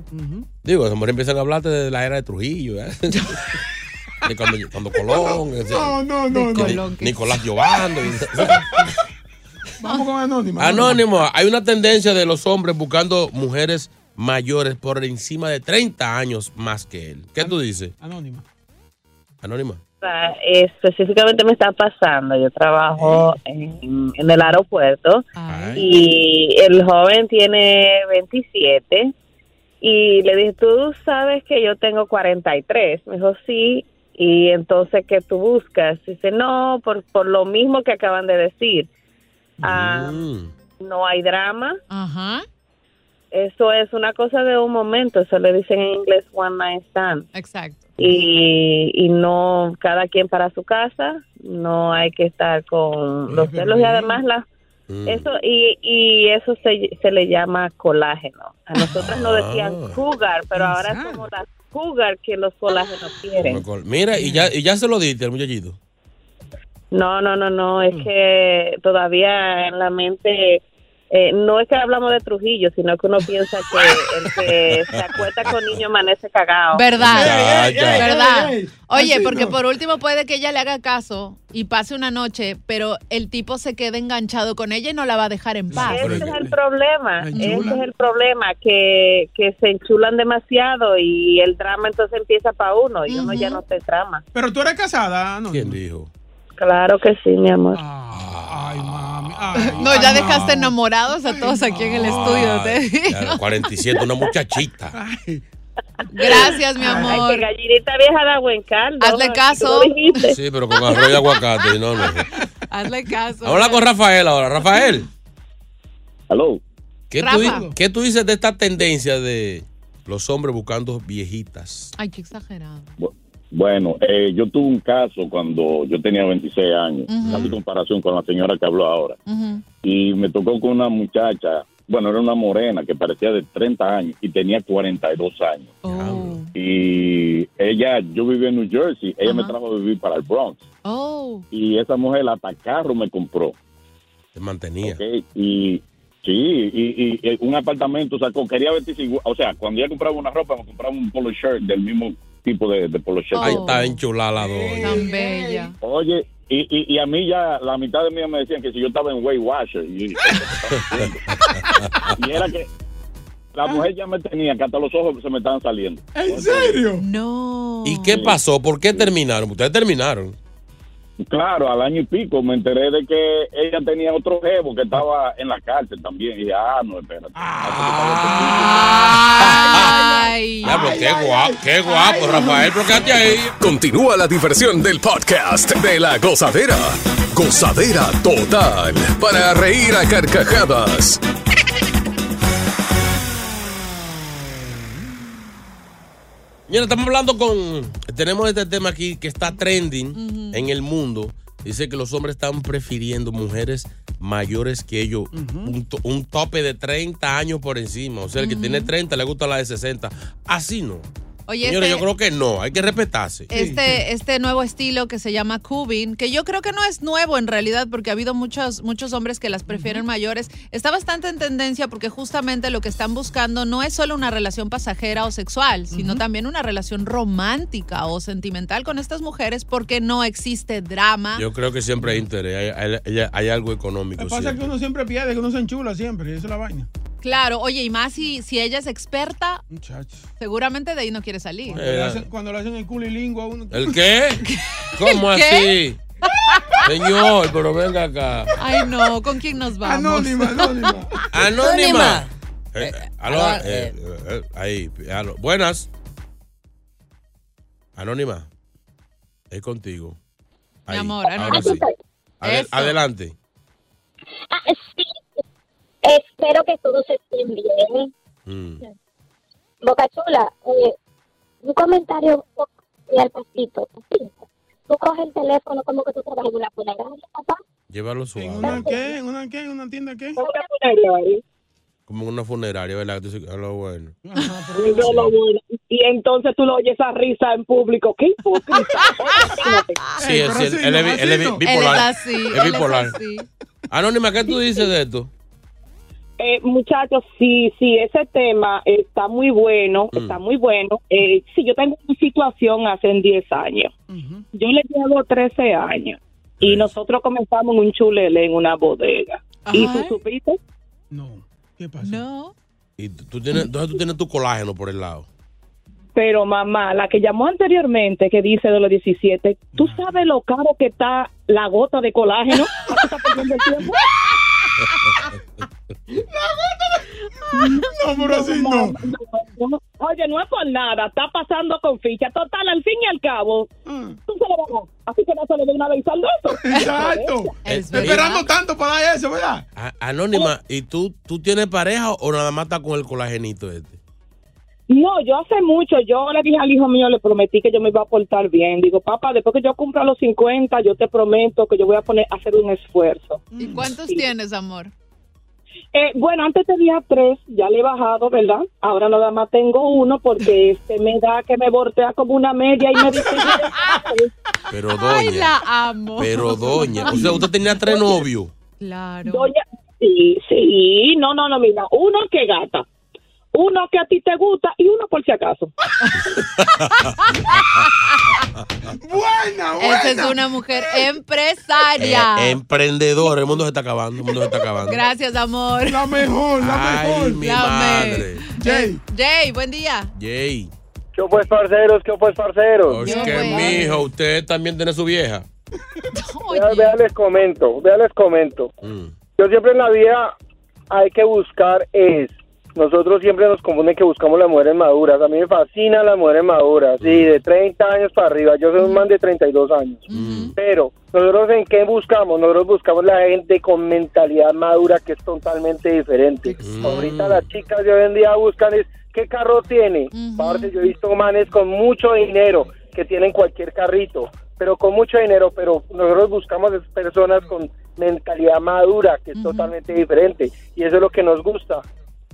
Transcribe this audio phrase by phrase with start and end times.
[0.63, 2.91] Digo, las mujeres empiezan a hablarte de la era de Trujillo, ¿eh?
[4.27, 6.89] de cuando, cuando Colón, ese- No, no, no, Ni- no.
[6.99, 8.01] Nicolás Giovando.
[8.03, 8.09] y-
[9.81, 10.59] Vamos con Anónimo.
[10.59, 16.51] Anónimo, hay una tendencia de los hombres buscando mujeres mayores por encima de 30 años
[16.57, 17.23] más que él.
[17.33, 17.91] ¿Qué tú dices?
[18.01, 18.43] Anónima.
[19.41, 19.75] Anónima.
[20.43, 22.35] Específicamente me está pasando.
[22.37, 25.23] Yo trabajo en, en el aeropuerto
[25.75, 29.13] y el joven tiene 27
[29.81, 33.05] y le dije, tú sabes que yo tengo 43.
[33.07, 33.85] Me dijo, sí.
[34.13, 35.97] Y entonces, ¿qué tú buscas?
[36.05, 38.89] Dice, no, por, por lo mismo que acaban de decir.
[39.61, 40.11] Ah,
[40.81, 41.73] No hay drama.
[41.87, 42.41] Ajá.
[43.31, 45.21] Eso es una cosa de un momento.
[45.21, 47.27] Eso le dicen en inglés one night stand.
[47.33, 47.87] Exacto.
[47.99, 53.79] Y, y no cada quien para su casa no hay que estar con los celos
[53.79, 54.47] y además la
[55.07, 58.55] eso y, y eso se, se le llama colágeno.
[58.65, 59.91] A nosotros nos decían Ah.
[59.93, 63.61] cougar pero ahora somos las cougar que los colágenos quieren.
[63.85, 65.73] Mira, y ya, y ya se lo diste al muchachito.
[66.91, 70.63] no no no no es que todavía en la mente
[71.11, 74.97] eh, no es que hablamos de Trujillo, sino que uno piensa que el que se
[74.97, 76.77] acuesta con niño amanece cagado.
[76.77, 77.67] ¿Verdad?
[77.67, 78.53] Ey, ey, ey, ¿Verdad?
[78.53, 78.69] ey, ey.
[78.87, 79.49] Oye, porque no.
[79.49, 83.57] por último puede que ella le haga caso y pase una noche, pero el tipo
[83.57, 85.99] se quede enganchado con ella y no la va a dejar en paz.
[85.99, 91.57] Ese es el problema, ese es el problema, que, que se enchulan demasiado y el
[91.57, 94.23] drama entonces empieza para uno y uno ya no te trama.
[94.31, 95.53] Pero tú eres casada, Anónimo.
[95.53, 96.07] ¿Quién dijo?
[96.59, 97.77] Claro que sí, mi amor.
[99.81, 102.61] No, ya dejaste enamorados a todos aquí en el estudio.
[102.63, 103.09] te digo.
[103.09, 104.91] Ya, 47, una muchachita.
[106.11, 107.31] Gracias, mi Ay, amor.
[107.31, 109.05] que gallinita vieja da buen caldo.
[109.05, 109.81] Hazle caso.
[110.35, 111.79] Sí, pero con arroz y aguacate.
[111.79, 112.03] No, no.
[112.69, 113.47] Hazle caso.
[113.47, 114.49] Habla con Rafael ahora.
[114.49, 115.05] Rafael.
[116.27, 116.59] Aló.
[117.09, 119.63] ¿Qué, tú, di- qué tú dices de esta tendencia de
[120.05, 121.91] los hombres buscando viejitas?
[121.97, 122.81] Ay, qué exagerado.
[123.51, 127.31] Bueno, eh, yo tuve un caso cuando yo tenía 26 años, Ujú.
[127.31, 129.15] casi comparación con la señora que habló ahora.
[129.81, 134.15] Y me tocó con una muchacha, bueno, era una morena que parecía de 30 años
[134.21, 135.67] y tenía 42 años.
[135.81, 136.37] Oh.
[136.53, 140.59] Y ella, yo vivía en New Jersey, ella me trajo a vivir para el Bronx.
[140.83, 141.41] Oh.
[141.49, 143.51] Y esa mujer hasta carro me compró.
[144.33, 144.93] Te mantenía.
[144.93, 145.81] Ok, Y
[146.23, 149.21] sí, y, y- y un apartamento sacó, quería vestirse igual.
[149.23, 152.13] O sea, cuando ella compraba una ropa, me compraba un polo shirt del mismo
[152.43, 153.41] tipo de, de polo shirt.
[153.41, 154.89] Ahí está enchulada la doña.
[154.89, 155.72] Tan bella.
[155.81, 158.79] Oye, y, y, y a mí ya, la mitad de mí me decían que si
[158.79, 159.84] yo estaba en Weight Watcher.
[159.86, 160.13] Y,
[162.27, 162.65] y era que
[163.53, 166.01] la mujer ya me tenía, que hasta los ojos se me estaban saliendo.
[166.15, 167.00] ¿En serio?
[167.01, 167.84] No.
[167.86, 168.62] ¿Y qué pasó?
[168.62, 169.51] ¿Por qué terminaron?
[169.51, 170.36] Ustedes terminaron.
[171.27, 175.33] Claro, al año y pico me enteré de que ella tenía otro jevo que estaba
[175.38, 176.38] en la cárcel también.
[176.38, 177.33] Y dije, ah, no, espérate.
[180.31, 180.61] Ay.
[180.61, 183.35] Ya, pero qué guapo, qué guapo, Rafael, quédate ahí.
[183.59, 186.77] Continúa la diversión del podcast de la gozadera.
[187.33, 188.93] Gozadera total.
[189.19, 191.19] Para reír a carcajadas.
[196.69, 197.91] Mira, estamos hablando con.
[198.15, 201.31] Tenemos este tema aquí que está trending en el mundo.
[201.63, 203.88] Dice que los hombres están prefiriendo mujeres
[204.19, 205.25] mayores que ellos.
[205.33, 208.21] un, to- un tope de 30 años por encima.
[208.21, 210.09] O sea, el que tiene 30 le gusta la de 60.
[210.45, 210.99] Así no.
[211.49, 212.61] Oye, Señores, este- yo creo que no.
[212.61, 213.47] Hay que respetarse.
[213.49, 217.37] Este, este nuevo estilo que se llama cubing, que yo creo que no es nuevo
[217.37, 221.39] en realidad, porque ha habido muchos, muchos hombres que las prefieren mayores, está bastante en
[221.39, 225.87] tendencia porque justamente lo que están buscando no es solo una relación pasajera o sexual,
[225.87, 231.37] sino también una relación romántica o sentimental con estas mujeres porque no existe drama.
[231.39, 232.75] Yo creo que siempre hay interés.
[232.77, 234.21] Hay, hay- hay- hay algo económico.
[234.23, 236.45] Lo que pasa es que uno siempre pierde, que uno se enchula siempre, y esa
[236.45, 236.87] es la vaina.
[237.21, 240.15] Claro, oye, y más si, si ella es experta, Muchacho.
[240.39, 241.73] seguramente de ahí no quiere salir.
[241.73, 243.67] Cuando, le hacen, cuando le hacen el culilingo a uno.
[243.71, 244.29] ¿El qué?
[244.97, 245.97] ¿Cómo ¿El qué?
[245.97, 245.97] así?
[246.88, 248.45] Señor, pero venga acá.
[248.57, 249.97] Ay, no, ¿con quién nos vamos?
[249.97, 251.07] Anónima, anónima.
[251.31, 252.27] Anónima.
[252.73, 253.93] Eh, aló, aló, eh,
[254.27, 255.35] eh, ahí, aló.
[255.39, 255.89] Buenas.
[257.95, 258.47] Anónima.
[259.49, 260.17] Es contigo.
[260.88, 261.88] Mi amor, ahora Anónima.
[262.41, 262.65] sí.
[262.71, 263.38] Adelante.
[264.49, 264.61] Ah,
[264.95, 265.03] sí.
[266.01, 268.13] Espero que todos estén bien.
[268.45, 268.81] Mm.
[269.85, 270.93] Boca Chula, eh,
[271.61, 272.45] un comentario
[273.11, 273.87] y al pasito.
[273.93, 274.49] pasito.
[274.87, 277.55] Tú coges el teléfono como que tú trabajas en una funeraria, papá.
[277.89, 278.49] Llévalo ¿En suave.
[278.49, 279.17] una qué?
[279.17, 279.59] ¿En una qué?
[279.61, 280.33] ¿En una tienda qué?
[282.05, 283.21] Como en una funeraria, ¿verdad?
[283.21, 284.11] Tú dices, a lo bueno.
[284.23, 285.59] Yo lo bueno.
[285.89, 288.15] Y entonces tú lo oyes esa risa en público.
[288.17, 288.87] ¡Qué hipócrita!
[290.19, 291.95] Sí, es, él, él es bi- él es bi- bipolar.
[291.95, 293.05] Él es así, Es bipolar.
[293.05, 293.37] así.
[293.89, 295.29] Anónima, ¿qué tú dices de esto?
[296.41, 301.01] Eh, muchachos, sí, sí, ese tema está muy bueno, está muy bueno.
[301.10, 303.93] Eh, sí, yo tengo una situación hace 10 años.
[304.53, 306.22] Yo le llevo 13 años
[306.58, 309.43] y nosotros comenzamos en un chulele en una bodega.
[309.74, 310.55] ¿Y tú supiste?
[311.77, 312.10] ¿Qué pasó?
[312.10, 312.55] No.
[312.96, 315.25] Y tú tienes, entonces tú tienes tu colágeno por el lado.
[316.13, 320.75] Pero mamá, la que llamó anteriormente, que dice de los 17, ¿tú sabes lo caro
[320.79, 322.63] que está la gota de colágeno?
[322.88, 323.93] ¿Tú estás perdiendo el tiempo?
[327.53, 328.93] No, pero así no.
[330.01, 332.27] Oye, no es por nada, está pasando con ficha.
[332.31, 335.12] Total, al fin y al cabo, tú se lo vas a.
[335.12, 336.58] Así que no se le dé una vez al eso.
[336.67, 337.43] Exacto.
[337.65, 339.67] Es Esperando tanto para dar eso, ¿verdad?
[339.75, 343.98] A- Anónima, ¿y tú, tú tienes pareja o nada más estás con el colagenito este?
[344.88, 347.89] No, yo hace mucho, yo le dije al hijo mío, le prometí que yo me
[347.89, 348.81] iba a portar bien.
[348.81, 352.01] Digo, papá, después que yo cumpla los 50, yo te prometo que yo voy a
[352.01, 353.41] poner a hacer un esfuerzo.
[353.51, 354.15] ¿Y cuántos Sí.
[354.15, 354.88] tienes, amor?
[355.93, 358.62] Eh, bueno, antes tenía tres, ya le he bajado, ¿verdad?
[358.81, 362.91] Ahora nada más tengo uno porque este me da que me voltea como una media
[362.91, 363.24] y me dice...
[364.71, 366.17] Pero Ay, doña, la amo.
[366.19, 367.09] pero doña.
[367.12, 368.48] O sea, usted tenía tres novios.
[368.77, 369.31] Claro.
[369.31, 369.63] Doña,
[370.00, 372.86] sí, sí, no, no, no, mira, uno que gata,
[373.51, 375.71] uno que a ti te gusta y uno por si acaso.
[379.09, 379.99] Buena, buena.
[379.99, 382.35] Esa es una mujer empresaria.
[382.39, 384.91] Eh, emprendedor, el mundo se está acabando, el mundo se está acabando.
[384.91, 385.89] Gracias, amor.
[385.89, 387.33] La mejor, la Ay, mejor.
[387.33, 388.38] mi La madre.
[388.63, 388.99] Jay.
[389.17, 390.07] Jay, buen día.
[390.19, 390.69] Jay.
[391.13, 392.01] ¿Qué pues, parceros?
[392.03, 392.97] ¿Qué pues, parceros?
[392.97, 395.43] Pues que mijo, usted también tiene su vieja.
[396.51, 398.71] Vea, vea, les comento, vea, les comento.
[398.81, 399.05] Mm.
[399.38, 400.35] Yo siempre en la vida
[400.89, 402.31] hay que buscar es.
[402.79, 405.21] Nosotros siempre nos confunden que buscamos las mujeres maduras.
[405.21, 408.55] A mí me fascinan las mujeres maduras, sí, de 30 años para arriba.
[408.55, 409.99] Yo soy un man de 32 años.
[410.55, 412.39] Pero, ¿nosotros en qué buscamos?
[412.39, 416.55] Nosotros buscamos la gente con mentalidad madura que es totalmente diferente.
[416.81, 420.07] Ahorita las chicas de hoy en día buscan es, ¿qué carro tiene?
[420.71, 425.51] Yo he visto manes con mucho dinero que tienen cualquier carrito, pero con mucho dinero,
[425.53, 431.01] pero nosotros buscamos es personas con mentalidad madura, que es totalmente diferente, y eso es
[431.01, 431.81] lo que nos gusta.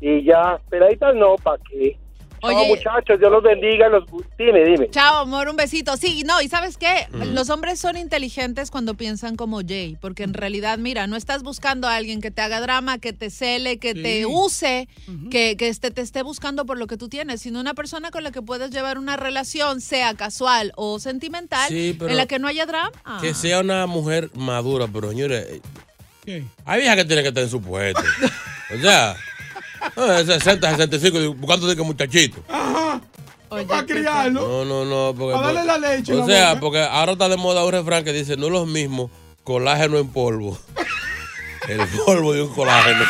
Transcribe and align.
Y 0.02 0.24
ya, 0.24 0.60
peladitas 0.70 1.16
no, 1.16 1.36
¿para 1.38 1.58
qué? 1.70 1.98
Chao, 2.42 2.52
Oye. 2.56 2.68
muchachos, 2.68 3.18
Dios 3.18 3.32
los 3.32 3.42
bendiga, 3.42 3.90
los... 3.90 4.04
dime, 4.38 4.64
dime. 4.66 4.90
Chao, 4.92 5.20
amor, 5.22 5.48
un 5.50 5.56
besito. 5.56 5.98
Sí, 5.98 6.22
no, 6.28 6.42
y 6.42 6.48
¿sabes 6.48 6.78
qué? 6.78 7.08
Mm. 7.12 7.34
Los 7.34 7.50
hombres 7.50 7.80
son 7.80 7.98
inteligentes 7.98 8.70
cuando 8.70 8.94
piensan 8.94 9.36
como 9.36 9.62
Jay, 9.66 9.98
porque 10.00 10.22
en 10.24 10.34
realidad, 10.36 10.78
mira, 10.78 11.08
no 11.08 11.16
estás 11.16 11.42
buscando 11.42 11.88
a 11.88 11.96
alguien 11.96 12.22
que 12.22 12.30
te 12.30 12.42
haga 12.44 12.62
drama, 12.62 13.00
que 13.00 13.14
te 13.14 13.32
cele, 13.32 13.80
que 13.80 13.96
te 13.96 14.28
use, 14.28 14.88
que, 15.32 15.56
que 15.58 15.70
este, 15.70 15.90
te 15.90 16.02
esté 16.02 16.22
buscando 16.22 16.66
por 16.68 16.78
lo 16.78 16.86
que 16.86 16.98
tú 16.98 17.10
tienes, 17.10 17.42
sino 17.42 17.60
una 17.60 17.74
persona 17.74 18.12
con 18.12 18.24
la 18.24 18.32
que 18.32 18.44
puedes 18.44 18.70
llevar 18.70 19.00
una 19.00 19.18
relación, 19.18 19.82
sea 19.82 20.14
casual 20.14 20.72
o 20.76 21.00
sentimental, 21.00 21.68
Sí, 21.70 21.96
pero- 21.98 22.12
en 22.12 22.18
la 22.18 22.28
que 22.28 22.38
no 22.38 22.48
haya 22.48 22.68
drama. 22.68 22.92
Que 23.22 23.34
sea 23.34 23.62
una 23.62 23.88
mujer 23.88 24.30
madura, 24.36 24.86
pero 24.92 25.10
señores, 25.10 25.62
¿Qué? 26.24 26.44
hay 26.66 26.80
viejas 26.82 26.98
que 26.98 27.06
tienen 27.06 27.24
que 27.24 27.30
estar 27.30 27.44
en 27.44 27.50
su 27.50 27.62
puesto. 27.62 28.02
O 28.76 28.82
sea, 28.82 29.16
60, 29.94 30.70
65, 30.72 31.20
digo, 31.20 31.34
buscando 31.36 31.68
de 31.68 31.76
que 31.76 31.82
muchachito. 31.84 32.38
Ajá. 32.50 33.02
Oye, 33.50 33.66
Para 33.66 33.86
criarlo. 33.86 34.42
No, 34.48 34.66
no, 34.66 34.86
no. 34.86 35.16
Porque, 35.18 35.36
Para 35.36 35.54
darle 35.54 35.66
la 35.66 35.78
leche 35.78 36.14
O 36.14 36.18
la 36.20 36.26
sea, 36.26 36.48
boca. 36.50 36.60
porque 36.62 36.80
ahora 36.84 37.12
está 37.14 37.30
de 37.30 37.38
moda 37.38 37.64
un 37.64 37.72
refrán 37.72 38.04
que 38.04 38.12
dice, 38.14 38.36
no 38.38 38.48
es 38.48 38.52
lo 38.52 38.66
mismo 38.66 39.10
colágeno 39.44 39.98
en 39.98 40.08
polvo. 40.10 40.58
El 41.70 41.80
polvo 42.06 42.34
de 42.34 42.44
un 42.44 42.54
colágeno. 42.54 43.04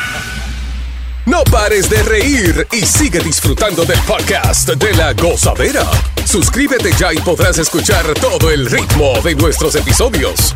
No 1.26 1.44
pares 1.46 1.90
de 1.90 2.04
reír 2.04 2.68
y 2.72 2.82
sigue 2.86 3.20
disfrutando 3.20 3.84
del 3.84 4.00
podcast 4.02 4.70
de 4.70 4.94
la 4.94 5.14
gozadera. 5.14 5.84
Suscríbete 6.24 6.92
ya 7.00 7.12
y 7.14 7.18
podrás 7.18 7.58
escuchar 7.58 8.06
todo 8.14 8.52
el 8.52 8.68
ritmo 8.70 9.20
de 9.24 9.34
nuestros 9.36 9.74
episodios. 9.76 10.56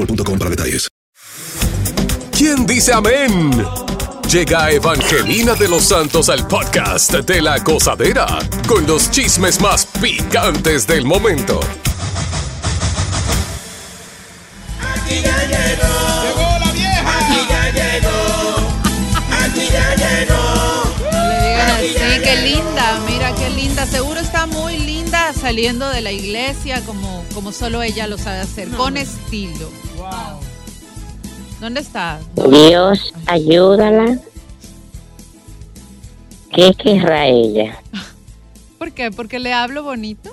boostmobile.com 0.00 0.38
para 0.38 0.50
detalles. 0.50 0.88
¿Quién 2.36 2.66
dice 2.66 2.92
amén? 2.92 3.64
Llega 4.30 4.70
Evangelina 4.70 5.54
de 5.54 5.68
los 5.68 5.84
Santos 5.84 6.28
al 6.28 6.46
podcast 6.46 7.12
de 7.12 7.42
la 7.42 7.58
gozadera 7.58 8.26
con 8.66 8.86
los 8.86 9.10
chismes 9.10 9.60
más 9.60 9.86
picantes 10.00 10.86
del 10.86 11.04
momento. 11.04 11.60
Aquí 14.80 15.20
ya 15.22 15.36
llegó. 15.46 16.22
Llegó 16.22 16.58
la 16.64 16.72
vieja. 16.72 17.18
Aquí 17.18 17.40
ya 17.48 17.70
llegó. 17.72 18.68
Aquí 19.42 19.68
ya 19.72 19.94
llegó. 19.96 20.84
No 21.12 21.28
le 21.28 21.48
digan 21.48 21.70
así, 21.70 22.22
qué 22.22 22.36
linda, 22.36 23.00
mira 23.06 23.34
qué 23.34 23.50
linda. 23.50 23.84
Seguro 23.86 24.20
está 24.20 24.46
muy 24.46 24.78
linda 24.78 24.89
saliendo 25.40 25.88
de 25.88 26.02
la 26.02 26.12
iglesia 26.12 26.82
como, 26.84 27.24
como 27.34 27.50
solo 27.50 27.82
ella 27.82 28.06
lo 28.06 28.18
sabe 28.18 28.40
hacer, 28.40 28.68
con 28.68 28.96
estilo. 28.96 29.70
¿Dónde 31.60 31.80
está? 31.80 32.18
Dios, 32.34 33.14
ayúdala. 33.26 34.18
¿Qué 36.52 36.74
querrá 36.74 37.26
ella? 37.26 37.78
¿Por 38.78 38.92
qué? 38.92 39.10
¿Porque 39.10 39.38
le 39.38 39.52
hablo 39.52 39.82
bonito? 39.82 40.30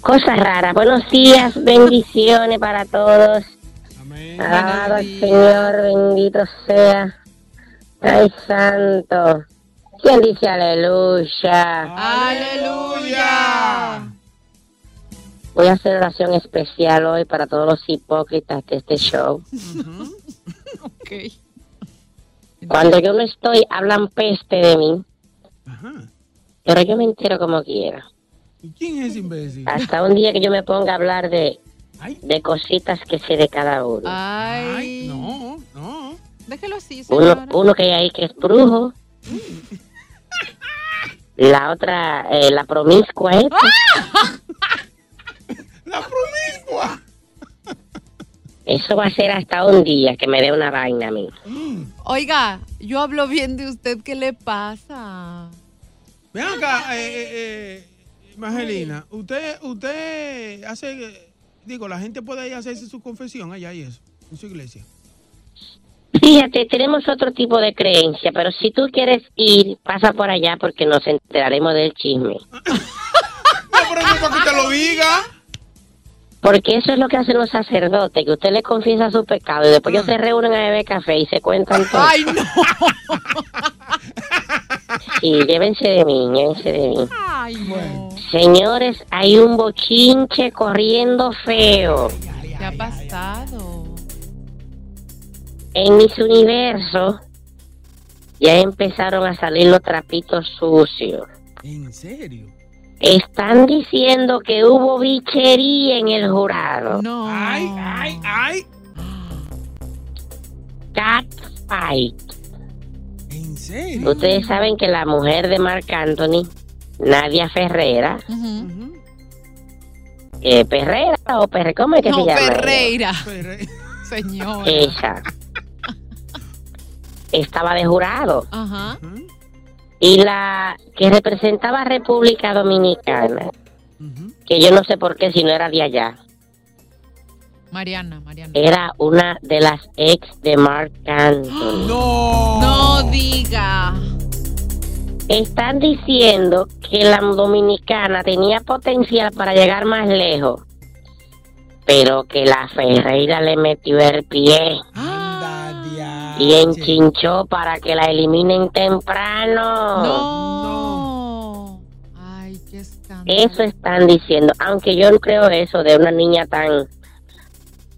Cosa 0.00 0.34
rara. 0.34 0.72
Buenos 0.72 1.08
días, 1.10 1.52
bendiciones 1.62 2.58
para 2.58 2.84
todos. 2.84 3.44
Alabado 4.38 4.94
al 4.96 5.20
Señor, 5.20 5.82
bendito 5.82 6.40
sea. 6.66 7.16
Ay, 8.00 8.32
santo. 8.46 9.44
¿Quién 10.06 10.20
dice 10.20 10.46
aleluya? 10.48 11.82
¡Aleluya! 12.30 14.06
Voy 15.52 15.66
a 15.66 15.72
hacer 15.72 15.96
oración 15.96 16.32
especial 16.34 17.06
hoy 17.06 17.24
para 17.24 17.48
todos 17.48 17.66
los 17.66 17.82
hipócritas 17.88 18.64
de 18.66 18.76
este 18.76 18.96
show. 18.96 19.42
Ok. 20.82 21.10
Cuando 22.68 22.98
yo 22.98 23.12
no 23.14 23.20
estoy, 23.22 23.64
hablan 23.70 24.08
peste 24.08 24.56
de 24.56 24.76
mí. 24.76 25.02
Pero 26.64 26.82
yo 26.82 26.96
me 26.96 27.04
entero 27.04 27.38
como 27.38 27.62
quiera. 27.64 28.04
¿Y 28.62 28.70
quién 28.70 29.02
es 29.02 29.16
imbécil? 29.16 29.64
Hasta 29.68 30.02
un 30.02 30.14
día 30.14 30.32
que 30.32 30.40
yo 30.40 30.50
me 30.50 30.62
ponga 30.62 30.92
a 30.92 30.96
hablar 30.96 31.30
de, 31.30 31.58
de 32.22 32.42
cositas 32.42 33.00
que 33.08 33.18
sé 33.20 33.36
de 33.36 33.48
cada 33.48 33.84
uno. 33.86 34.02
Ay. 34.06 35.06
no, 35.08 35.58
no. 35.74 36.14
Déjelo 36.46 36.76
así, 36.76 37.04
Uno, 37.08 37.20
señora. 37.20 37.46
uno 37.54 37.74
que 37.74 37.82
hay 37.84 37.90
ahí 37.92 38.10
que 38.10 38.26
es 38.26 38.34
brujo. 38.36 38.92
La 41.36 41.70
otra, 41.70 42.26
eh, 42.30 42.50
la 42.50 42.64
promiscua 42.64 43.32
esta. 43.32 43.56
La 45.84 46.00
promiscua. 46.00 47.00
Eso 48.64 48.96
va 48.96 49.06
a 49.06 49.10
ser 49.10 49.30
hasta 49.30 49.64
un 49.64 49.84
día 49.84 50.16
que 50.16 50.26
me 50.26 50.42
dé 50.42 50.50
una 50.50 50.72
vaina 50.72 51.08
a 51.08 51.10
mí. 51.12 51.28
Oiga, 52.04 52.60
yo 52.80 53.00
hablo 53.00 53.28
bien 53.28 53.56
de 53.56 53.68
usted, 53.68 53.98
¿qué 54.02 54.16
le 54.16 54.32
pasa? 54.32 55.48
Ven 56.32 56.44
acá, 56.44 56.96
eh, 56.96 57.06
eh, 57.06 57.28
eh, 57.30 57.86
usted, 59.10 59.62
usted 59.62 60.64
hace, 60.64 61.04
eh, 61.04 61.32
digo, 61.64 61.86
la 61.86 62.00
gente 62.00 62.22
puede 62.22 62.48
ir 62.48 62.54
a 62.54 62.58
hacerse 62.58 62.88
su 62.88 63.00
confesión 63.00 63.52
allá 63.52 63.72
y 63.72 63.82
eso, 63.82 64.00
en 64.32 64.36
su 64.36 64.46
iglesia. 64.46 64.84
Fíjate, 66.26 66.66
tenemos 66.66 67.08
otro 67.08 67.30
tipo 67.30 67.60
de 67.60 67.72
creencia, 67.72 68.32
pero 68.34 68.50
si 68.50 68.72
tú 68.72 68.88
quieres 68.92 69.22
ir, 69.36 69.78
pasa 69.84 70.12
por 70.12 70.28
allá 70.28 70.56
porque 70.58 70.84
nos 70.84 71.06
enteraremos 71.06 71.72
del 71.72 71.94
chisme. 71.94 72.34
No, 72.34 73.78
pero 73.88 74.02
no 74.02 74.16
para 74.20 74.28
que 74.32 74.38
usted 74.38 74.56
lo 74.56 74.68
diga. 74.70 75.20
Porque 76.40 76.78
eso 76.78 76.92
es 76.94 76.98
lo 76.98 77.06
que 77.06 77.16
hacen 77.16 77.38
los 77.38 77.48
sacerdotes, 77.48 78.24
que 78.24 78.32
usted 78.32 78.50
le 78.50 78.64
confiesa 78.64 79.08
su 79.12 79.24
pecado 79.24 79.68
y 79.68 79.70
después 79.70 79.94
ellos 79.94 80.06
se 80.06 80.18
reúnen 80.18 80.52
a 80.52 80.58
beber 80.58 80.84
café 80.84 81.16
y 81.16 81.26
se 81.26 81.40
cuentan 81.40 81.88
todo. 81.88 82.02
¡Ay, 82.02 82.24
no! 82.24 82.42
Sí, 85.20 85.32
llévense 85.46 85.88
de 85.88 86.04
mí, 86.04 86.28
llévense 86.34 86.72
de 86.72 86.88
mí. 86.88 87.08
¡Ay, 87.16 87.54
no! 87.54 88.08
Señores, 88.32 89.04
hay 89.12 89.38
un 89.38 89.56
bochinche 89.56 90.50
corriendo 90.50 91.30
feo. 91.44 92.08
¿Qué 92.58 92.64
ha 92.64 92.72
pasado? 92.72 93.55
En 95.78 95.98
mis 95.98 96.18
universos 96.18 97.16
ya 98.40 98.56
empezaron 98.60 99.26
a 99.26 99.36
salir 99.36 99.66
los 99.66 99.82
trapitos 99.82 100.46
sucios. 100.58 101.26
¿En 101.62 101.92
serio? 101.92 102.46
Están 102.98 103.66
diciendo 103.66 104.40
que 104.40 104.64
hubo 104.64 104.98
bichería 104.98 105.98
en 105.98 106.08
el 106.08 106.30
jurado. 106.30 107.02
No. 107.02 107.26
Ay, 107.28 107.68
ay, 107.76 108.20
ay. 108.24 108.66
Catfight. 110.94 112.22
¿En 113.30 113.56
serio? 113.58 114.12
Ustedes 114.12 114.46
saben 114.46 114.78
que 114.78 114.88
la 114.88 115.04
mujer 115.04 115.46
de 115.48 115.58
Marc 115.58 115.92
Anthony, 115.92 116.48
Nadia 116.98 117.50
Ferrera, 117.50 118.18
eh, 120.40 120.64
Perrera 120.64 121.16
o 121.38 121.48
Perre, 121.48 121.74
¿cómo 121.74 121.96
es 121.96 122.02
que 122.02 122.10
No, 122.10 122.24
se 122.24 122.24
llama? 122.30 122.40
Ferreira. 122.40 123.12
Señora. 124.08 124.62
Ella. 124.70 125.22
Estaba 127.36 127.74
de 127.74 127.84
jurado. 127.84 128.46
Ajá. 128.50 128.98
Y 130.00 130.22
la 130.22 130.76
que 130.96 131.10
representaba 131.10 131.82
a 131.82 131.84
República 131.84 132.52
Dominicana, 132.54 133.50
que 134.46 134.60
yo 134.60 134.70
no 134.70 134.84
sé 134.84 134.96
por 134.98 135.16
qué 135.16 135.32
si 135.32 135.42
no 135.42 135.50
era 135.50 135.68
de 135.68 135.82
allá, 135.82 136.16
Mariana, 137.72 138.20
Mariana. 138.20 138.52
era 138.54 138.92
una 138.98 139.38
de 139.42 139.60
las 139.60 139.80
ex 139.96 140.40
de 140.42 140.56
Mark 140.56 140.92
Anthony. 141.06 141.86
No. 141.86 142.60
No 142.60 143.02
diga. 143.10 143.94
Están 145.28 145.80
diciendo 145.80 146.68
que 146.88 147.04
la 147.04 147.18
dominicana 147.18 148.22
tenía 148.22 148.60
potencial 148.60 149.32
para 149.32 149.54
llegar 149.54 149.84
más 149.84 150.08
lejos, 150.08 150.62
pero 151.84 152.24
que 152.24 152.44
la 152.44 152.68
Ferreira 152.68 153.40
le 153.40 153.56
metió 153.56 153.98
el 153.98 154.24
pie 154.24 154.78
y 156.38 156.54
enchinchó 156.54 157.46
para 157.46 157.78
que 157.78 157.94
la 157.94 158.04
eliminen 158.06 158.70
temprano. 158.70 160.04
No. 160.04 161.80
Ay, 162.16 162.60
qué 162.70 162.78
escándalo. 162.80 163.24
Eso 163.26 163.62
están 163.62 164.06
diciendo, 164.06 164.52
aunque 164.58 164.96
yo 164.96 165.10
no 165.10 165.18
creo 165.18 165.48
eso 165.48 165.82
de 165.82 165.96
una 165.96 166.10
niña 166.10 166.46
tan 166.46 166.88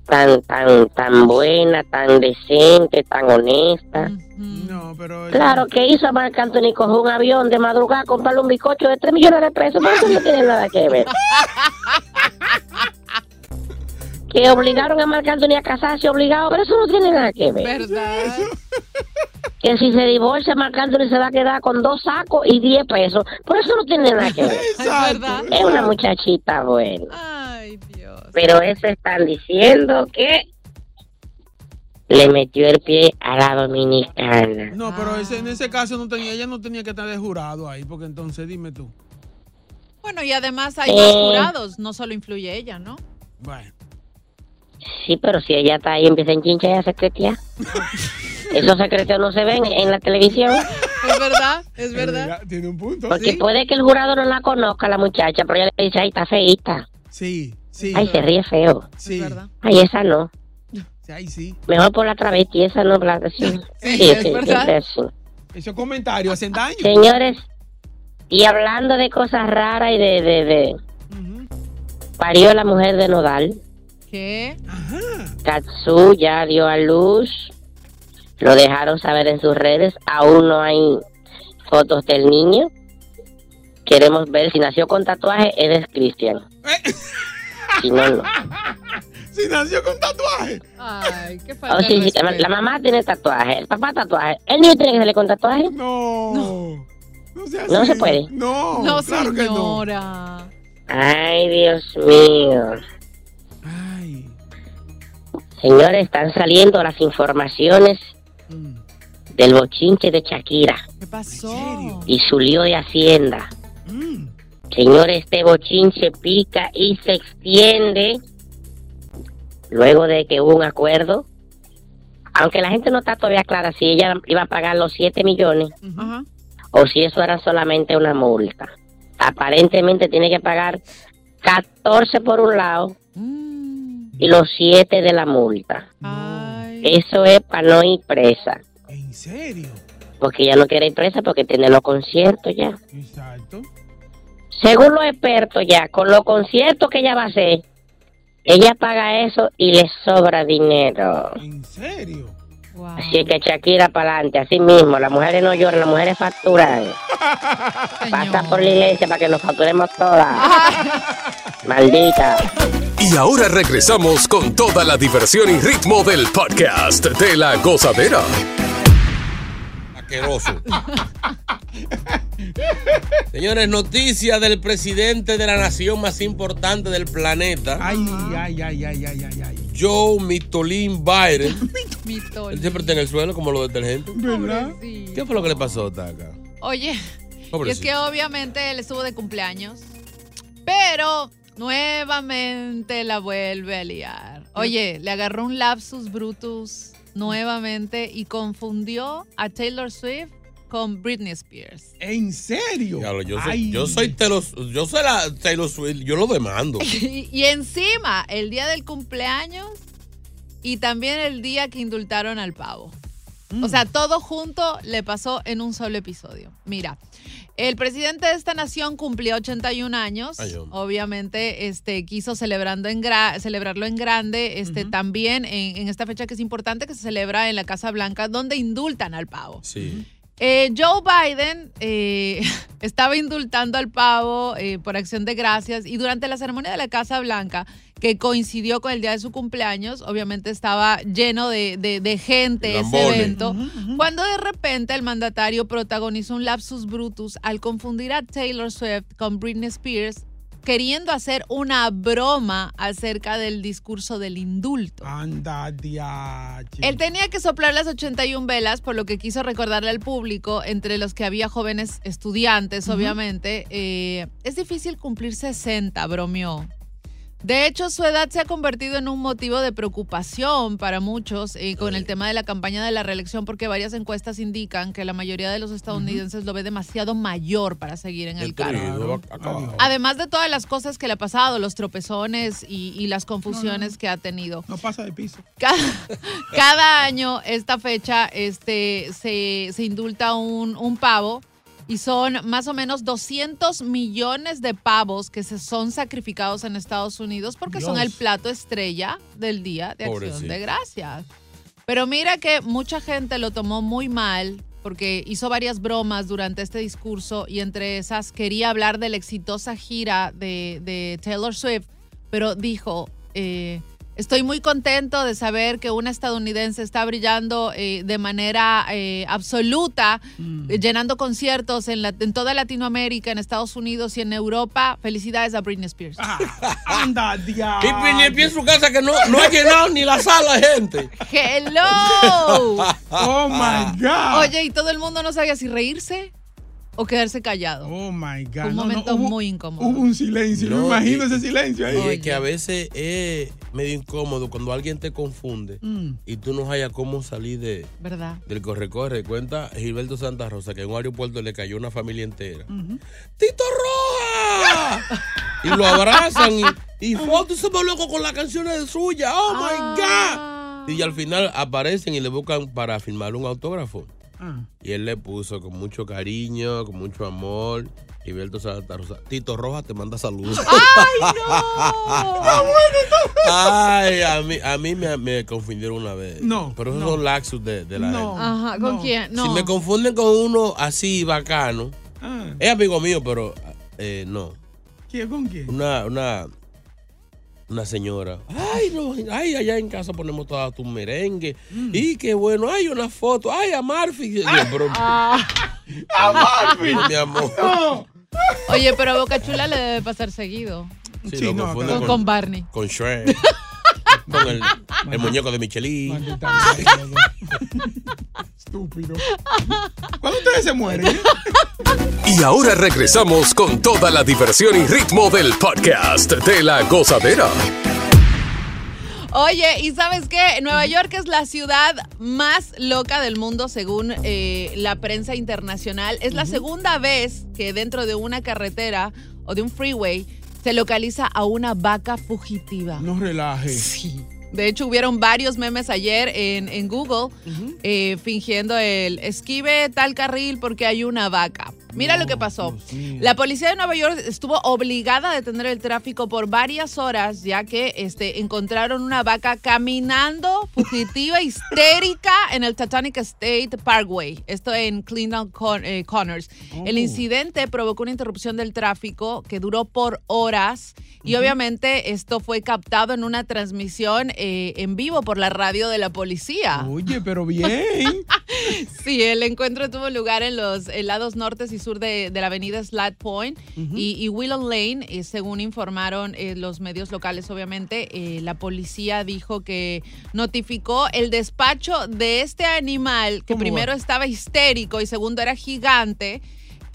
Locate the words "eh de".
317.75-318.19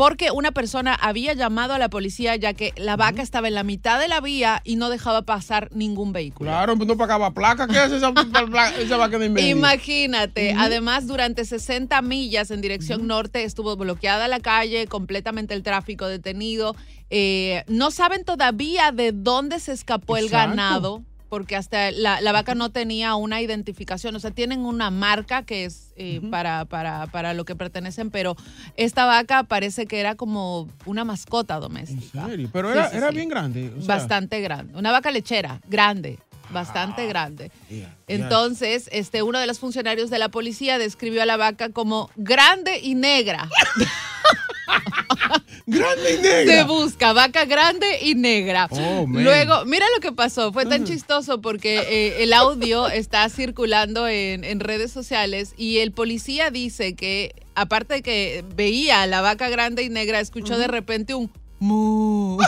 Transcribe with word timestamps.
Porque 0.03 0.31
una 0.31 0.51
persona 0.51 0.95
había 0.95 1.31
llamado 1.31 1.73
a 1.73 1.79
la 1.79 1.89
policía 1.89 2.35
ya 2.35 2.53
que 2.53 2.73
la 2.75 2.97
vaca 2.97 3.21
estaba 3.21 3.47
en 3.47 3.53
la 3.53 3.63
mitad 3.63 4.01
de 4.01 4.09
la 4.09 4.19
vía 4.19 4.59
y 4.65 4.75
no 4.75 4.89
dejaba 4.89 5.21
pasar 5.21 5.69
ningún 5.71 6.11
vehículo. 6.11 6.49
Claro, 6.49 6.75
no 6.75 6.97
pagaba 6.97 7.31
placa. 7.31 7.69
¿Qué 7.69 7.79
hace 7.79 7.95
esa, 7.95 8.09
esa 8.81 8.97
vaca 8.97 9.17
de 9.17 9.27
en 9.27 9.33
medio? 9.33 9.47
Imagínate, 9.47 10.55
además 10.59 11.07
durante 11.07 11.45
60 11.45 12.01
millas 12.01 12.51
en 12.51 12.59
dirección 12.59 13.07
norte 13.07 13.45
estuvo 13.45 13.77
bloqueada 13.77 14.27
la 14.27 14.41
calle, 14.41 14.87
completamente 14.87 15.53
el 15.53 15.63
tráfico 15.63 16.05
detenido. 16.07 16.75
Eh, 17.09 17.63
no 17.67 17.89
saben 17.89 18.25
todavía 18.25 18.91
de 18.91 19.13
dónde 19.13 19.61
se 19.61 19.71
escapó 19.71 20.17
el 20.17 20.27
ganado, 20.27 21.01
porque 21.33 21.55
hasta 21.55 21.89
la, 21.89 22.21
la 22.21 22.31
vaca 22.31 22.53
no 22.53 22.69
tenía 22.69 23.15
una 23.15 23.41
identificación, 23.41 24.15
o 24.15 24.19
sea, 24.19 24.29
tienen 24.29 24.59
una 24.67 24.91
marca 24.91 25.41
que 25.41 25.65
es 25.65 25.91
eh, 25.95 26.21
para, 26.29 26.65
para, 26.65 27.07
para 27.07 27.33
lo 27.33 27.43
que 27.43 27.55
pertenecen, 27.55 28.11
pero 28.11 28.35
esta 28.77 29.05
vaca 29.05 29.41
parece 29.41 29.87
que 29.87 29.99
era 29.99 30.13
como 30.13 30.69
una 30.85 31.03
mascota 31.03 31.59
doméstica. 31.59 32.25
¿En 32.25 32.29
serio? 32.29 32.49
Pero 32.53 32.71
Sí, 32.71 32.77
era, 32.77 32.89
sí, 32.91 32.97
era 32.97 33.09
sí. 33.09 33.15
bien 33.15 33.29
grande. 33.29 33.73
o 33.75 33.81
sea, 33.81 33.95
Bastante 33.95 34.41
grande. 34.41 34.77
Una 34.77 34.91
vaca 34.91 35.09
lechera, 35.09 35.59
grande, 35.67 36.19
bastante 36.51 37.07
grande. 37.07 37.51
Entonces, 38.07 38.87
este, 38.91 39.23
uno 39.23 39.39
de 39.39 39.47
los 39.47 39.57
funcionarios 39.57 40.11
de 40.11 40.19
la 40.19 40.29
policía 40.29 40.77
describió 40.77 41.23
a 41.23 41.25
la 41.25 41.37
vaca 41.37 41.69
como 41.69 42.11
grande 42.15 42.77
y 42.79 42.93
negra. 42.93 43.49
grande 45.65 46.15
y 46.15 46.21
negra. 46.21 46.53
Se 46.55 46.63
busca 46.63 47.13
vaca 47.13 47.45
grande 47.45 47.99
y 48.01 48.15
negra. 48.15 48.67
Oh. 48.71 49.05
Luego, 49.07 49.65
mira 49.65 49.85
lo 49.95 50.01
que 50.01 50.11
pasó. 50.11 50.51
Fue 50.53 50.65
tan 50.65 50.83
chistoso 50.85 51.41
porque 51.41 51.79
eh, 51.79 52.23
el 52.23 52.33
audio 52.33 52.87
está 52.87 53.27
circulando 53.29 54.07
en, 54.07 54.43
en 54.43 54.59
redes 54.59 54.91
sociales 54.91 55.53
y 55.57 55.79
el 55.79 55.91
policía 55.91 56.51
dice 56.51 56.95
que, 56.95 57.35
aparte 57.55 57.95
de 57.95 58.01
que 58.01 58.43
veía 58.55 59.01
a 59.01 59.07
la 59.07 59.21
vaca 59.21 59.49
grande 59.49 59.83
y 59.83 59.89
negra, 59.89 60.19
escuchó 60.19 60.57
de 60.57 60.67
repente 60.67 61.13
un. 61.13 61.31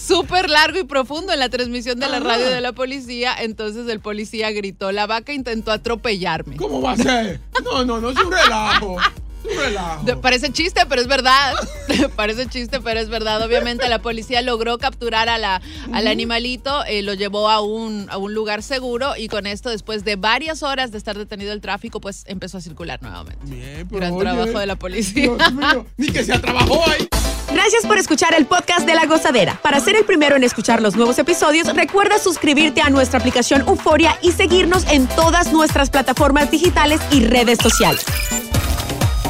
Súper 0.00 0.48
largo 0.48 0.78
y 0.78 0.84
profundo 0.84 1.32
en 1.32 1.38
la 1.38 1.48
transmisión 1.48 1.98
de 2.00 2.08
la 2.08 2.16
Ajá. 2.18 2.26
radio 2.26 2.48
de 2.48 2.60
la 2.60 2.72
policía. 2.72 3.34
Entonces 3.38 3.86
el 3.88 4.00
policía 4.00 4.50
gritó: 4.52 4.90
La 4.92 5.06
vaca 5.06 5.32
intentó 5.32 5.70
atropellarme. 5.72 6.56
¿Cómo 6.56 6.80
va 6.80 6.92
a 6.92 6.96
ser? 6.96 7.40
No, 7.62 7.84
no, 7.84 8.00
no 8.00 8.10
es 8.10 8.16
un 8.16 8.32
relajo. 8.32 8.96
Relajo. 9.56 10.20
Parece 10.20 10.52
chiste, 10.52 10.82
pero 10.88 11.00
es 11.00 11.08
verdad. 11.08 11.54
Parece 12.16 12.46
chiste, 12.46 12.80
pero 12.80 13.00
es 13.00 13.08
verdad. 13.08 13.42
Obviamente 13.42 13.88
la 13.88 14.00
policía 14.00 14.42
logró 14.42 14.78
capturar 14.78 15.28
a 15.28 15.38
la, 15.38 15.60
al 15.92 16.06
animalito, 16.06 16.84
eh, 16.84 17.02
lo 17.02 17.14
llevó 17.14 17.50
a 17.50 17.60
un, 17.60 18.06
a 18.10 18.18
un 18.18 18.34
lugar 18.34 18.62
seguro 18.62 19.16
y 19.16 19.28
con 19.28 19.46
esto, 19.46 19.70
después 19.70 20.04
de 20.04 20.16
varias 20.16 20.62
horas 20.62 20.90
de 20.92 20.98
estar 20.98 21.16
detenido 21.16 21.52
el 21.52 21.60
tráfico, 21.60 22.00
pues 22.00 22.24
empezó 22.26 22.58
a 22.58 22.60
circular 22.60 23.02
nuevamente. 23.02 23.44
Bien, 23.44 23.86
Gran 23.90 24.12
oye, 24.12 24.20
trabajo 24.22 24.58
de 24.58 24.66
la 24.66 24.76
policía. 24.76 25.34
Dios 25.36 25.52
mío, 25.52 25.86
ni 25.96 26.08
que 26.08 26.24
se 26.24 26.38
trabajó 26.38 26.82
ahí. 26.88 27.08
Gracias 27.52 27.86
por 27.86 27.96
escuchar 27.96 28.34
el 28.34 28.46
podcast 28.46 28.86
de 28.86 28.94
La 28.94 29.06
Gozadera. 29.06 29.58
Para 29.62 29.80
ser 29.80 29.96
el 29.96 30.04
primero 30.04 30.36
en 30.36 30.44
escuchar 30.44 30.82
los 30.82 30.96
nuevos 30.96 31.18
episodios, 31.18 31.72
recuerda 31.74 32.18
suscribirte 32.18 32.82
a 32.82 32.90
nuestra 32.90 33.18
aplicación 33.20 33.62
Euforia 33.62 34.18
y 34.20 34.32
seguirnos 34.32 34.84
en 34.90 35.06
todas 35.06 35.52
nuestras 35.52 35.90
plataformas 35.90 36.50
digitales 36.50 37.00
y 37.10 37.24
redes 37.24 37.58
sociales. 37.62 38.04